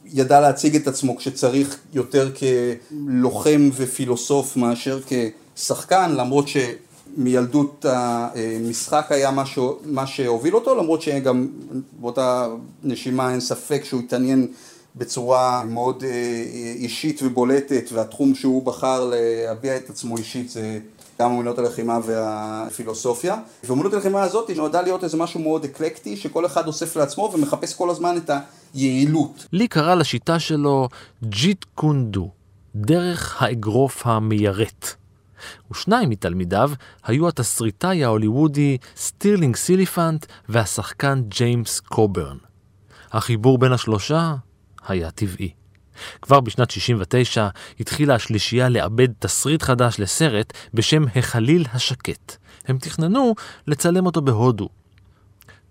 [0.05, 4.99] ידע להציג את עצמו כשצריך יותר כלוחם ופילוסוף מאשר
[5.55, 6.47] כשחקן, למרות
[7.15, 9.59] שמילדות המשחק היה מה, ש...
[9.85, 11.47] מה שהוביל אותו, למרות שגם
[11.99, 12.47] באותה
[12.83, 14.47] נשימה אין ספק שהוא התעניין
[14.95, 16.03] בצורה מאוד
[16.75, 20.79] אישית ובולטת, והתחום שהוא בחר להביע את עצמו אישית זה
[21.21, 23.35] גם אמנות הלחימה והפילוסופיה.
[23.63, 27.89] ואמנות הלחימה הזאת נועדה להיות איזה משהו מאוד אקלקטי, שכל אחד אוסף לעצמו ומחפש כל
[27.89, 28.31] הזמן את
[28.73, 29.47] היעילות.
[29.53, 30.87] לי קרא לשיטה שלו
[31.23, 32.29] ג'יט קונדו,
[32.75, 34.95] דרך האגרוף המיירט.
[35.71, 36.71] ושניים מתלמידיו
[37.03, 42.37] היו התסריטאי ההוליוודי סטירלינג סיליפנט והשחקן ג'יימס קוברן.
[43.11, 44.35] החיבור בין השלושה
[44.87, 45.53] היה טבעי.
[46.21, 47.47] כבר בשנת 69
[47.79, 52.35] התחילה השלישייה לעבד תסריט חדש לסרט בשם החליל השקט.
[52.67, 53.35] הם תכננו
[53.67, 54.69] לצלם אותו בהודו.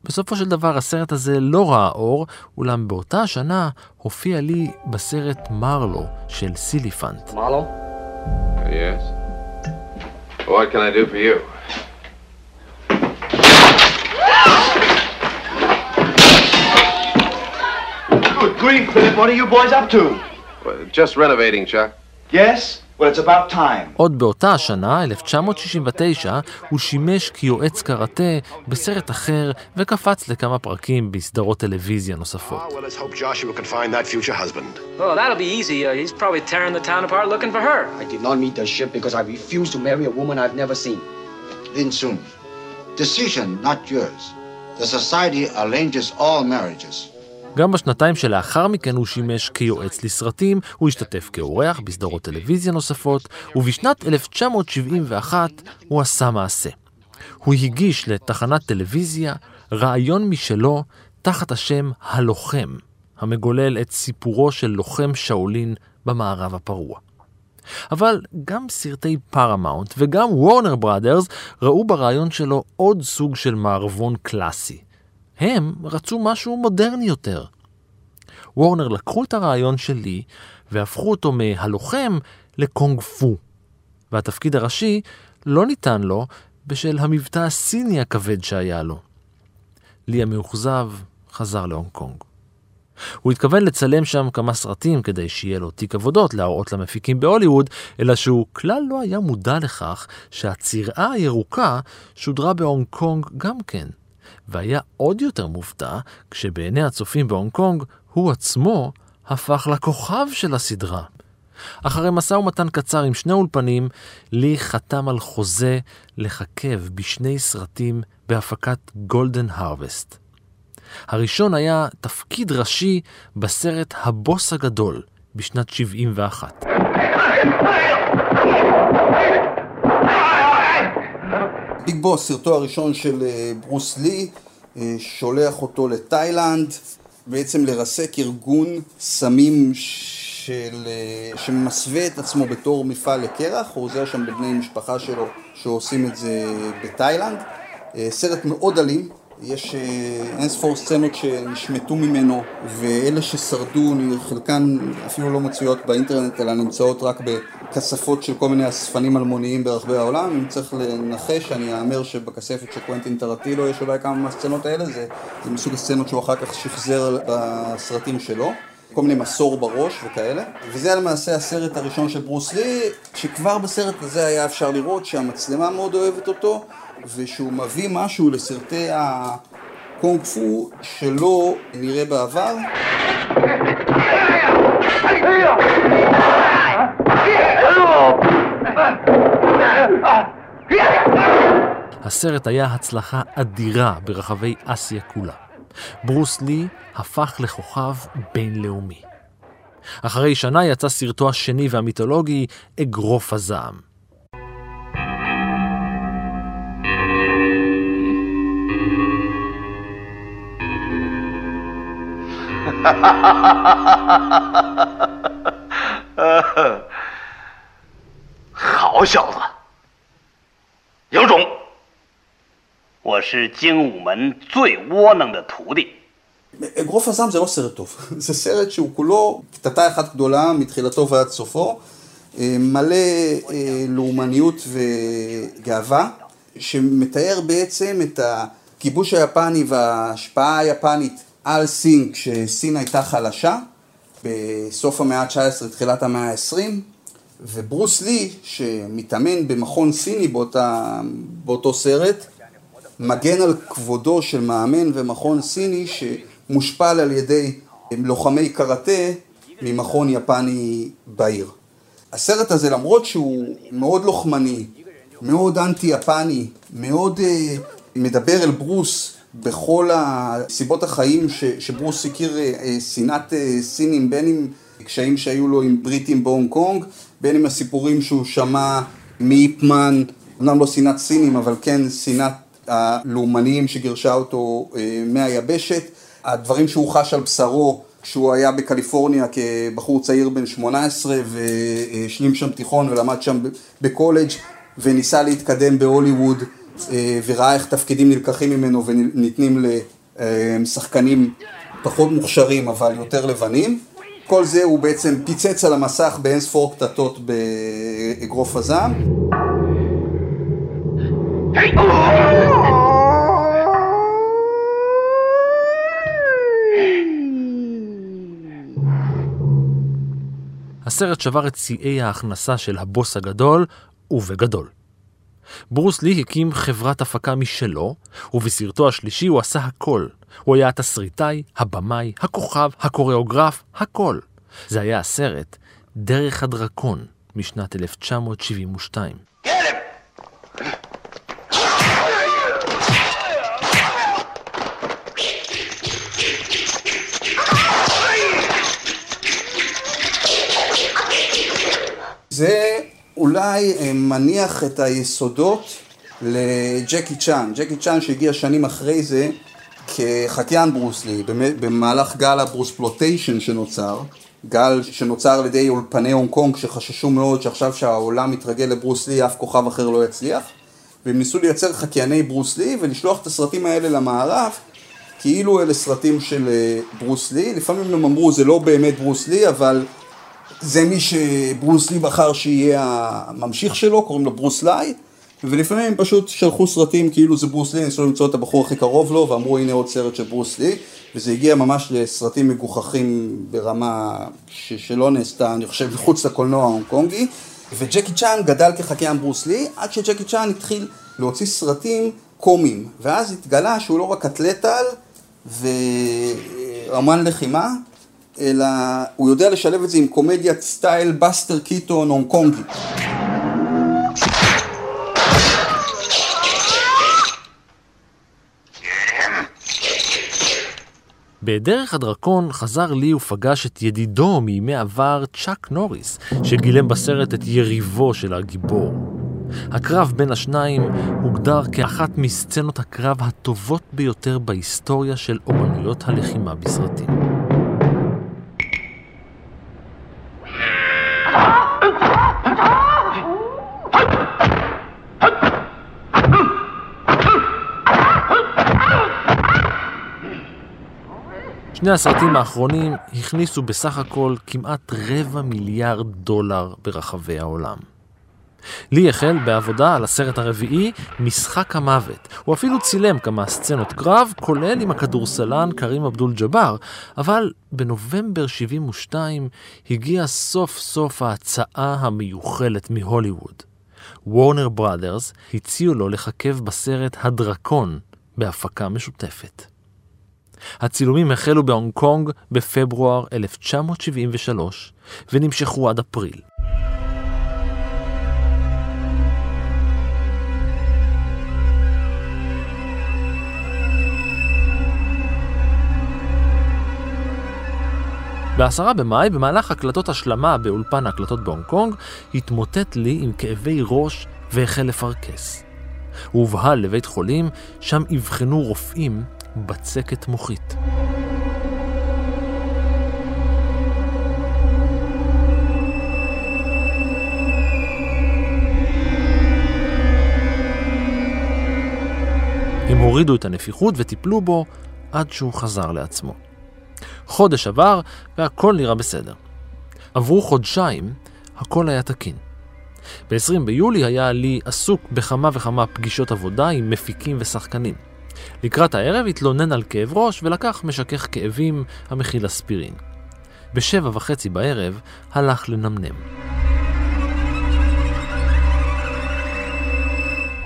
[0.04, 2.26] בסופו של דבר הסרט הזה לא ראה אור,
[2.58, 7.30] אולם באותה השנה הופיע לי בסרט מרלו של סיליפנט.
[7.30, 7.66] Marlowe?
[8.64, 9.17] Yes.
[10.48, 11.42] What can I do for you?
[18.40, 20.18] Good grief, Philip, what are you boys up to?
[20.64, 21.92] Well, just renovating, Chuck.
[22.30, 22.80] Yes?
[22.98, 23.88] Well, it's about time.
[23.96, 28.22] עוד באותה השנה, 1969, הוא שימש כיועץ קראטה
[28.68, 32.60] בסרט אחר וקפץ לכמה פרקים בסדרות טלוויזיה נוספות.
[32.72, 34.80] well, let's hope Joshua can find that future husband.
[34.98, 35.86] Oh, that'll be easy.
[35.86, 37.80] Uh, he's probably tearing the town apart looking for her.
[38.02, 40.74] I did not meet the ship because I refused to marry a woman I've never
[40.74, 41.00] seen.
[41.76, 42.18] Then soon.
[42.96, 44.22] Decision, not yours.
[44.80, 46.96] The society arranges all marriages.
[47.56, 54.06] גם בשנתיים שלאחר מכן הוא שימש כיועץ לסרטים, הוא השתתף כאורח בסדרות טלוויזיה נוספות, ובשנת
[54.06, 55.50] 1971
[55.88, 56.70] הוא עשה מעשה.
[57.38, 59.34] הוא הגיש לתחנת טלוויזיה
[59.72, 60.84] רעיון משלו
[61.22, 62.76] תחת השם הלוחם,
[63.18, 65.74] המגולל את סיפורו של לוחם שאולין
[66.06, 66.98] במערב הפרוע.
[67.92, 71.28] אבל גם סרטי פארמאונט וגם וורנר בראדרס
[71.62, 74.87] ראו ברעיון שלו עוד סוג של מערבון קלאסי.
[75.38, 77.44] הם רצו משהו מודרני יותר.
[78.56, 80.22] וורנר לקחו את הרעיון שלי
[80.72, 82.18] והפכו אותו מהלוחם
[82.58, 83.36] לקונג פו.
[84.12, 85.00] והתפקיד הראשי
[85.46, 86.26] לא ניתן לו
[86.66, 89.00] בשל המבטא הסיני הכבד שהיה לו.
[90.08, 90.90] לי המאוכזב
[91.32, 92.16] חזר להונג קונג.
[93.22, 97.70] הוא התכוון לצלם שם כמה סרטים כדי שיהיה לו תיק עבודות להראות למפיקים בהוליווד,
[98.00, 101.80] אלא שהוא כלל לא היה מודע לכך שהצרעה הירוקה
[102.14, 103.88] שודרה בהונג קונג גם כן.
[104.48, 105.98] והיה עוד יותר מופתע
[106.30, 108.92] שבעיני הצופים בהונג קונג הוא עצמו
[109.26, 111.02] הפך לכוכב של הסדרה.
[111.82, 113.88] אחרי משא ומתן קצר עם שני אולפנים,
[114.32, 115.78] לי חתם על חוזה
[116.18, 120.18] לככב בשני סרטים בהפקת גולדן הרווסט.
[121.08, 123.00] הראשון היה תפקיד ראשי
[123.36, 125.02] בסרט הבוס הגדול
[125.34, 126.64] בשנת 71.
[131.88, 134.28] ביג בוס, סרטו הראשון של אה, ברוס לי,
[134.76, 136.74] אה, שולח אותו לתאילנד,
[137.26, 138.66] בעצם לרסק ארגון
[139.00, 145.26] סמים של, אה, שמסווה את עצמו בתור מפעל לקרח, הוא עוזר שם לבני משפחה שלו
[145.54, 146.44] שעושים את זה
[146.84, 147.38] בתאילנד.
[148.10, 149.08] סרט מאוד אלים,
[149.42, 149.74] יש
[150.38, 153.94] אין ספור סצנות שנשמטו ממנו, ואלה ששרדו,
[154.28, 159.96] חלקן אפילו לא מצויות באינטרנט, אלא נמצאות רק בכספות של כל מיני אספנים אלמוניים ברחבי
[159.96, 160.30] העולם.
[160.30, 165.06] אם צריך לנחש, אני אאמר שבכספת של קוונטין טרטילו יש אולי כמה מהסצנות האלה, זה,
[165.44, 168.52] זה מסוג הסצנות שהוא אחר כך שחזר בסרטים שלו.
[168.92, 170.44] כל מיני מסור בראש וכאלה.
[170.72, 172.80] וזה למעשה הסרט הראשון של ברוס לי,
[173.14, 176.64] שכבר בסרט הזה היה אפשר לראות שהמצלמה מאוד אוהבת אותו,
[177.16, 182.56] ושהוא מביא משהו לסרטי הקונג פו שלא נראה בעבר.
[192.04, 195.32] הסרט היה הצלחה אדירה ברחבי אסיה כולה.
[196.04, 197.94] ברוס לי הפך לכוכב
[198.34, 199.02] בינלאומי.
[200.02, 202.46] אחרי שנה יצא סרטו השני והמיתולוגי,
[202.80, 203.87] אגרוף הזעם.
[218.53, 219.37] 好小子，
[221.09, 221.45] 有种！
[223.01, 225.87] 我是精武门最窝囊的徒弟。
[226.79, 231.29] אגרוף הזעם זה לא סרט טוב, זה סרט שהוא כולו קטטה אחת גדולה מתחילתו ועד
[231.29, 231.79] סופו,
[232.39, 236.09] אה, מלא אה, לאומניות וגאווה,
[236.59, 243.58] שמתאר בעצם את הכיבוש היפני וההשפעה היפנית על סין כשסין הייתה חלשה,
[244.24, 246.60] בסוף המאה ה-19, תחילת המאה ה-20,
[247.40, 251.00] וברוס לי, שמתאמן במכון סיני באותה,
[251.44, 252.26] באותו סרט,
[253.00, 257.54] מגן על כבודו של מאמן ומכון סיני שמושפל על ידי
[257.90, 259.12] לוחמי קראטה
[259.62, 261.50] ממכון יפני בעיר.
[262.12, 264.66] הסרט הזה למרות שהוא מאוד לוחמני,
[265.22, 267.22] מאוד אנטי יפני, מאוד uh,
[267.96, 274.46] מדבר אל ברוס בכל הסיבות החיים ש, שברוס הכיר uh, שנאת uh, סינים בין אם
[274.84, 276.84] קשיים שהיו לו עם בריטים בהונג קונג,
[277.20, 278.80] בין אם הסיפורים שהוא שמע
[279.20, 280.04] מאיפמן,
[280.40, 282.32] אמנם לא שנאת סינים אבל כן שנאת
[282.66, 285.82] הלאומניים שגירשה אותו אה, מהיבשת.
[286.24, 292.88] הדברים שהוא חש על בשרו כשהוא היה בקליפורניה כבחור צעיר בן 18 והשלים שם תיכון
[292.88, 293.40] ולמד שם
[293.80, 294.28] בקולג'
[294.78, 296.46] וניסה להתקדם בהוליווד אה,
[297.26, 299.64] וראה איך תפקידים נלקחים ממנו וניתנים
[300.60, 301.34] לשחקנים
[301.82, 303.80] פחות מוכשרים אבל יותר לבנים.
[304.26, 308.94] כל זה הוא בעצם פיצץ על המסך באין ספור קטטות באגרוף הזעם.
[320.86, 323.66] הסרט שבר את שיאי ההכנסה של הבוס הגדול,
[324.10, 324.77] ובגדול.
[325.70, 327.94] ברוס לי הקים חברת הפקה משלו,
[328.34, 330.06] ובסרטו השלישי הוא עשה הכל.
[330.44, 334.18] הוא היה התסריטאי, הבמאי, הכוכב, הקוריאוגרף, הכל.
[334.68, 335.56] זה היה הסרט
[335.96, 339.16] דרך הדרקון משנת 1972.
[352.30, 352.80] זה
[353.18, 355.64] אולי אה, מניח את היסודות
[356.22, 357.52] לג'קי צ'אן.
[357.54, 359.30] ג'קי צ'אן שהגיע שנים אחרי זה
[359.96, 361.22] כחקיין ברוסלי,
[361.60, 364.00] במהלך גל הברוספלוטיישן שנוצר,
[364.48, 369.66] גל שנוצר על ידי אולפני הונג קונג שחששו מאוד שעכשיו שהעולם מתרגל לברוסלי אף כוכב
[369.66, 370.42] אחר לא יצליח
[371.06, 374.52] והם ניסו לייצר חקייני ברוסלי ולשלוח את הסרטים האלה למערב
[375.20, 379.84] כאילו אלה סרטים של אה, ברוסלי, לפעמים הם אמרו זה לא באמת ברוסלי אבל
[380.60, 382.82] זה מי שברוס לי בחר שיהיה
[383.26, 384.94] הממשיך שלו, קוראים לו ברוס לי,
[385.44, 389.28] ולפעמים פשוט שלחו סרטים כאילו זה ברוס לי, ניסו למצוא את הבחור הכי קרוב לו,
[389.28, 390.76] ואמרו הנה עוד סרט של ברוס לי,
[391.14, 397.26] וזה הגיע ממש לסרטים מגוחכים ברמה ש- שלא נעשתה, אני חושב, מחוץ לקולנוע ההונג קונגי,
[397.78, 400.88] וג'קי צ'אן גדל כחקיין ברוס לי, עד שג'קי צ'אן התחיל
[401.18, 404.84] להוציא סרטים קומיים, ואז התגלה שהוא לא רק אתלטל
[405.46, 407.68] ואמן לחימה,
[408.40, 408.66] אלא
[409.16, 412.62] הוא יודע לשלב את זה עם קומדיית סטייל בסטר קיטון הונג קונגי.
[421.42, 428.14] בדרך הדרקון חזר לי ופגש את ידידו מימי עבר צ'אק נוריס, שגילם בסרט את יריבו
[428.14, 428.92] של הגיבור.
[429.72, 430.82] הקרב בין השניים
[431.22, 437.37] הוגדר כאחת מסצנות הקרב הטובות ביותר בהיסטוריה של אומנויות הלחימה בסרטים.
[451.78, 457.76] שני הסרטים האחרונים הכניסו בסך הכל כמעט רבע מיליארד דולר ברחבי העולם.
[458.92, 462.28] לי החל בעבודה על הסרט הרביעי, משחק המוות.
[462.44, 466.76] הוא אפילו צילם כמה סצנות קרב, כולל עם הכדורסלן קרים אבדול ג'אבר,
[467.18, 469.48] אבל בנובמבר 72
[469.90, 473.62] הגיעה סוף סוף ההצעה המיוחלת מהוליווד.
[474.26, 477.98] וורנר בראדרס הציעו לו לככב בסרט הדרקון
[478.38, 479.77] בהפקה משותפת.
[480.80, 484.92] הצילומים החלו בהונג קונג בפברואר 1973
[485.32, 486.40] ונמשכו עד אפריל.
[498.58, 501.94] בעשרה במאי, במהלך הקלטות השלמה באולפן ההקלטות בהונג קונג,
[502.34, 505.64] התמוטט לי עם כאבי ראש והחל לפרכס.
[506.32, 507.48] הוא הובהל לבית חולים,
[507.80, 509.22] שם אבחנו רופאים
[509.66, 510.76] בצקת מוחית.
[522.88, 524.64] הם הורידו את הנפיחות וטיפלו בו
[525.12, 526.34] עד שהוא חזר לעצמו.
[527.26, 528.00] חודש עבר
[528.38, 529.34] והכל נראה בסדר.
[530.14, 531.14] עברו חודשיים,
[531.56, 532.36] הכל היה תקין.
[533.30, 538.07] ב-20 ביולי היה לי עסוק בכמה וכמה פגישות עבודה עם מפיקים ושחקנים.
[538.62, 542.94] לקראת הערב התלונן על כאב ראש ולקח משכך כאבים המכיל אספירין.
[543.74, 545.00] בשבע וחצי בערב
[545.32, 546.14] הלך לנמנם.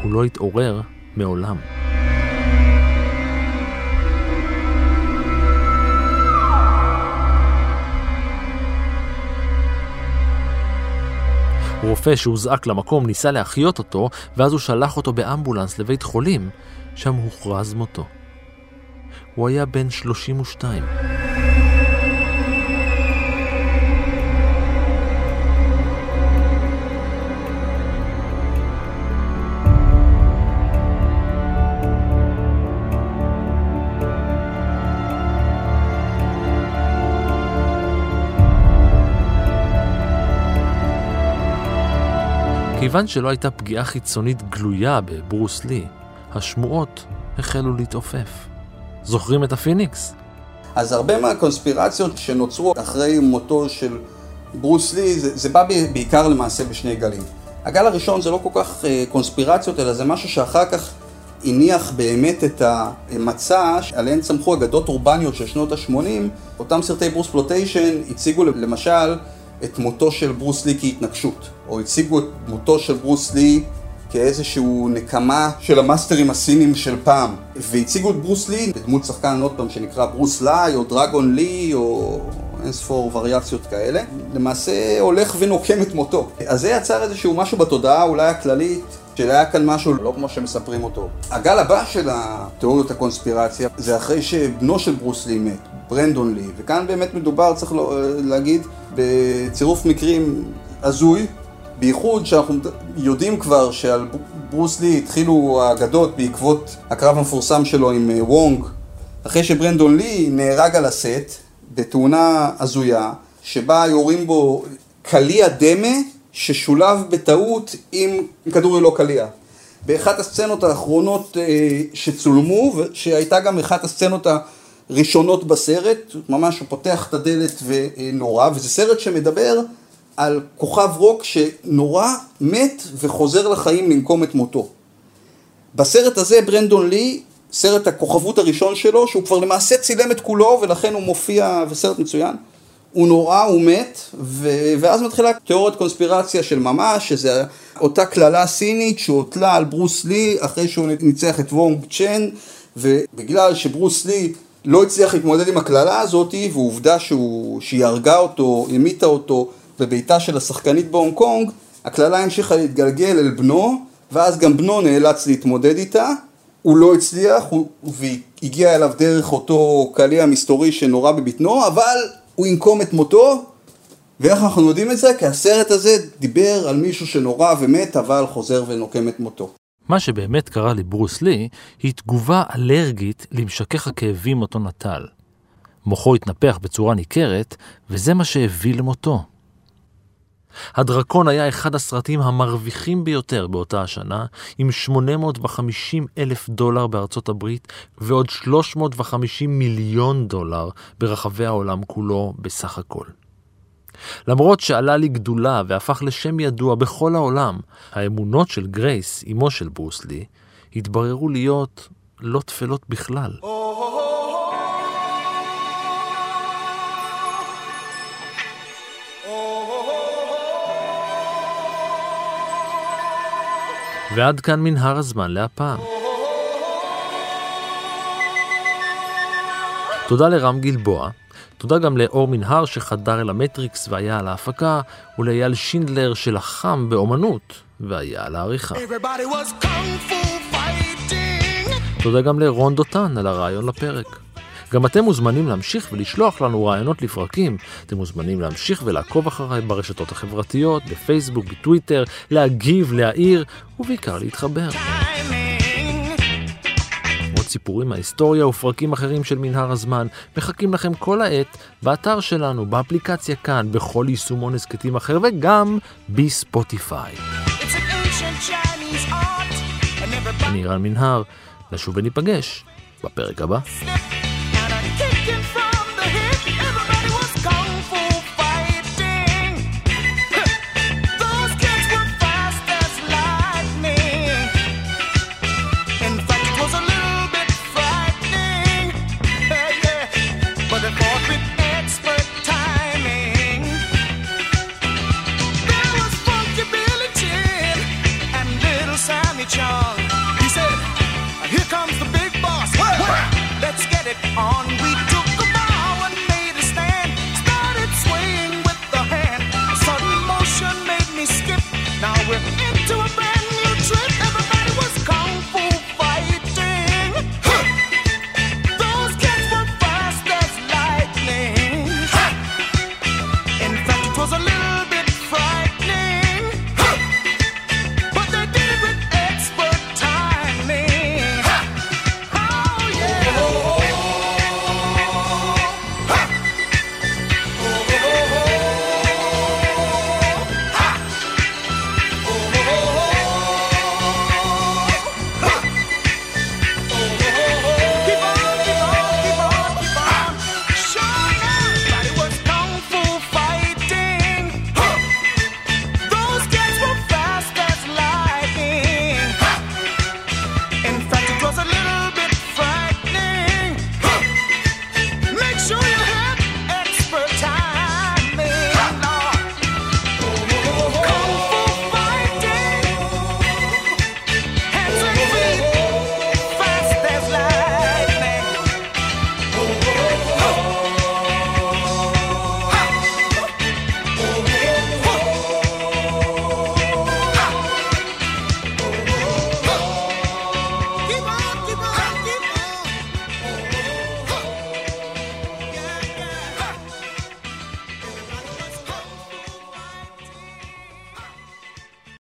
[0.03, 0.81] הוא לא התעורר
[1.17, 1.57] מעולם.
[11.83, 16.51] רופא שהוזעק למקום ניסה להחיות אותו, ואז הוא שלח אותו באמבולנס לבית חולים,
[16.95, 18.07] שם הוכרז מותו.
[19.35, 20.85] הוא היה בן 32.
[42.83, 45.87] כיוון שלא הייתה פגיעה חיצונית גלויה בברוס לי,
[46.35, 47.05] השמועות
[47.39, 48.29] החלו להתעופף.
[49.05, 50.15] זוכרים את הפיניקס?
[50.75, 53.99] אז הרבה מהקונספירציות שנוצרו אחרי מותו של
[54.55, 57.23] ברוס לי, זה, זה בא בעיקר למעשה בשני גלים.
[57.65, 60.91] הגל הראשון זה לא כל כך אה, קונספירציות, אלא זה משהו שאחר כך
[61.45, 65.93] הניח באמת את המצע עליהן צמחו אגדות אורבניות של שנות ה-80.
[66.59, 69.17] אותם סרטי Bruceploitation הציגו למשל
[69.65, 73.63] את מותו של ברוס לי כהתנגשות, או הציגו את מותו של ברוס לי
[74.13, 77.35] כאיזשהו נקמה של המאסטרים הסינים של פעם.
[77.57, 82.21] והציגו את ברוס לי בדמות שחקן עוד פעם שנקרא ברוס לי, או דרגון לי, או
[82.65, 84.03] אין ספור וריאציות כאלה.
[84.35, 86.29] למעשה הולך ונוקם את מותו.
[86.47, 88.85] אז זה יצר איזשהו משהו בתודעה אולי הכללית.
[89.15, 91.09] שהיה כאן משהו לא כמו שמספרים אותו.
[91.31, 95.59] הגל הבא של התיאוריות הקונספירציה זה אחרי שבנו של ברוס לי מת,
[95.91, 97.73] ברנדון לי, וכאן באמת מדובר, צריך
[98.25, 98.63] להגיד,
[98.95, 100.45] בצירוף מקרים
[100.83, 101.27] הזוי,
[101.83, 102.55] בייחוד שאנחנו
[102.97, 104.07] יודעים כבר שעל
[104.51, 108.65] ברוס לי התחילו האגדות בעקבות הקרב המפורסם שלו עם אה, וונג,
[109.27, 111.35] אחרי שברנדון לי נהרג על הסט
[111.75, 113.13] בתאונה הזויה,
[113.43, 114.65] שבה יורים בו
[115.03, 115.97] קליע דמה
[116.33, 118.11] ששולב בטעות עם
[118.53, 119.27] כדור ללא קליע.
[119.87, 124.27] באחת הסצנות האחרונות אה, שצולמו, שהייתה גם אחת הסצנות
[124.91, 129.61] הראשונות בסרט, ממש הוא פותח את הדלת ונורא, וזה סרט שמדבר
[130.17, 134.69] על כוכב רוק שנורא מת וחוזר לחיים לנקום את מותו.
[135.75, 140.95] בסרט הזה ברנדון לי, סרט הכוכבות הראשון שלו, שהוא כבר למעשה צילם את כולו ולכן
[140.95, 142.35] הוא מופיע, וסרט מצוין,
[142.93, 144.49] הוא נורא, הוא מת, ו...
[144.81, 147.45] ואז מתחילה תיאוריית קונספירציה של ממש, שזה
[147.81, 152.29] אותה קללה סינית שהוטלה על ברוס לי אחרי שהוא ניצח את וונג צ'ן,
[152.77, 154.33] ובגלל שברוס לי
[154.65, 157.61] לא הצליח להתמודד עם הקללה הזאת, ועובדה שהוא...
[157.61, 159.51] שהיא הרגה אותו, המיתה אותו
[159.83, 161.51] בביתה של השחקנית בהונג קונג,
[161.85, 166.09] הקללה המשיכה להתגלגל אל בנו, ואז גם בנו נאלץ להתמודד איתה.
[166.63, 167.69] הוא לא הצליח, הוא...
[167.85, 171.97] והגיע אליו דרך אותו קליע מסתורי שנורה בבטנו, אבל
[172.35, 173.45] הוא ינקום את מותו,
[174.21, 175.09] ואיך אנחנו יודעים את זה?
[175.19, 179.51] כי הסרט הזה דיבר על מישהו שנורא ומת, אבל חוזר ונוקם את מותו.
[179.89, 181.49] מה שבאמת קרה לברוס לי,
[181.83, 185.07] היא תגובה אלרגית למשכך הכאבים אותו נטל.
[185.87, 187.57] מוחו התנפח בצורה ניכרת,
[187.91, 189.23] וזה מה שהביא למותו.
[190.75, 194.27] הדרקון היה אחד הסרטים המרוויחים ביותר באותה השנה,
[194.59, 203.05] עם 850 אלף דולר בארצות הברית ועוד 350 מיליון דולר ברחבי העולם כולו בסך הכל.
[204.29, 207.61] למרות שעלה לגדולה והפך לשם ידוע בכל העולם,
[207.93, 210.25] האמונות של גרייס, אמו של ברוסלי,
[210.77, 211.89] התבררו להיות
[212.21, 213.33] לא טפלות בכלל.
[224.17, 225.79] ועד כאן מנהר הזמן להפעם.
[230.09, 231.11] תודה לרם גלבוע,
[231.59, 234.81] תודה גם לאור מנהר שחדר אל המטריקס והיה על ההפקה,
[235.19, 238.75] ולאייל שינדלר שלחם באומנות והיה על העריכה.
[242.03, 244.19] תודה גם לרון דותן על הרעיון לפרק.
[244.73, 247.57] גם אתם מוזמנים להמשיך ולשלוח לנו רעיונות לפרקים.
[247.87, 253.45] אתם מוזמנים להמשיך ולעקוב אחריי ברשתות החברתיות, בפייסבוק, בטוויטר, להגיב, להעיר,
[253.81, 254.69] ובעיקר להתחבר.
[257.37, 260.07] עוד סיפורים מההיסטוריה ופרקים אחרים של מנהר הזמן
[260.37, 267.13] מחכים לכם כל העת באתר שלנו, באפליקציה כאן, בכל יישומון הסכתים אחר וגם בספוטיפיי.
[270.43, 271.23] אני רן מנהר,
[271.73, 272.65] נשוב וניפגש
[273.05, 273.59] בפרק הבא.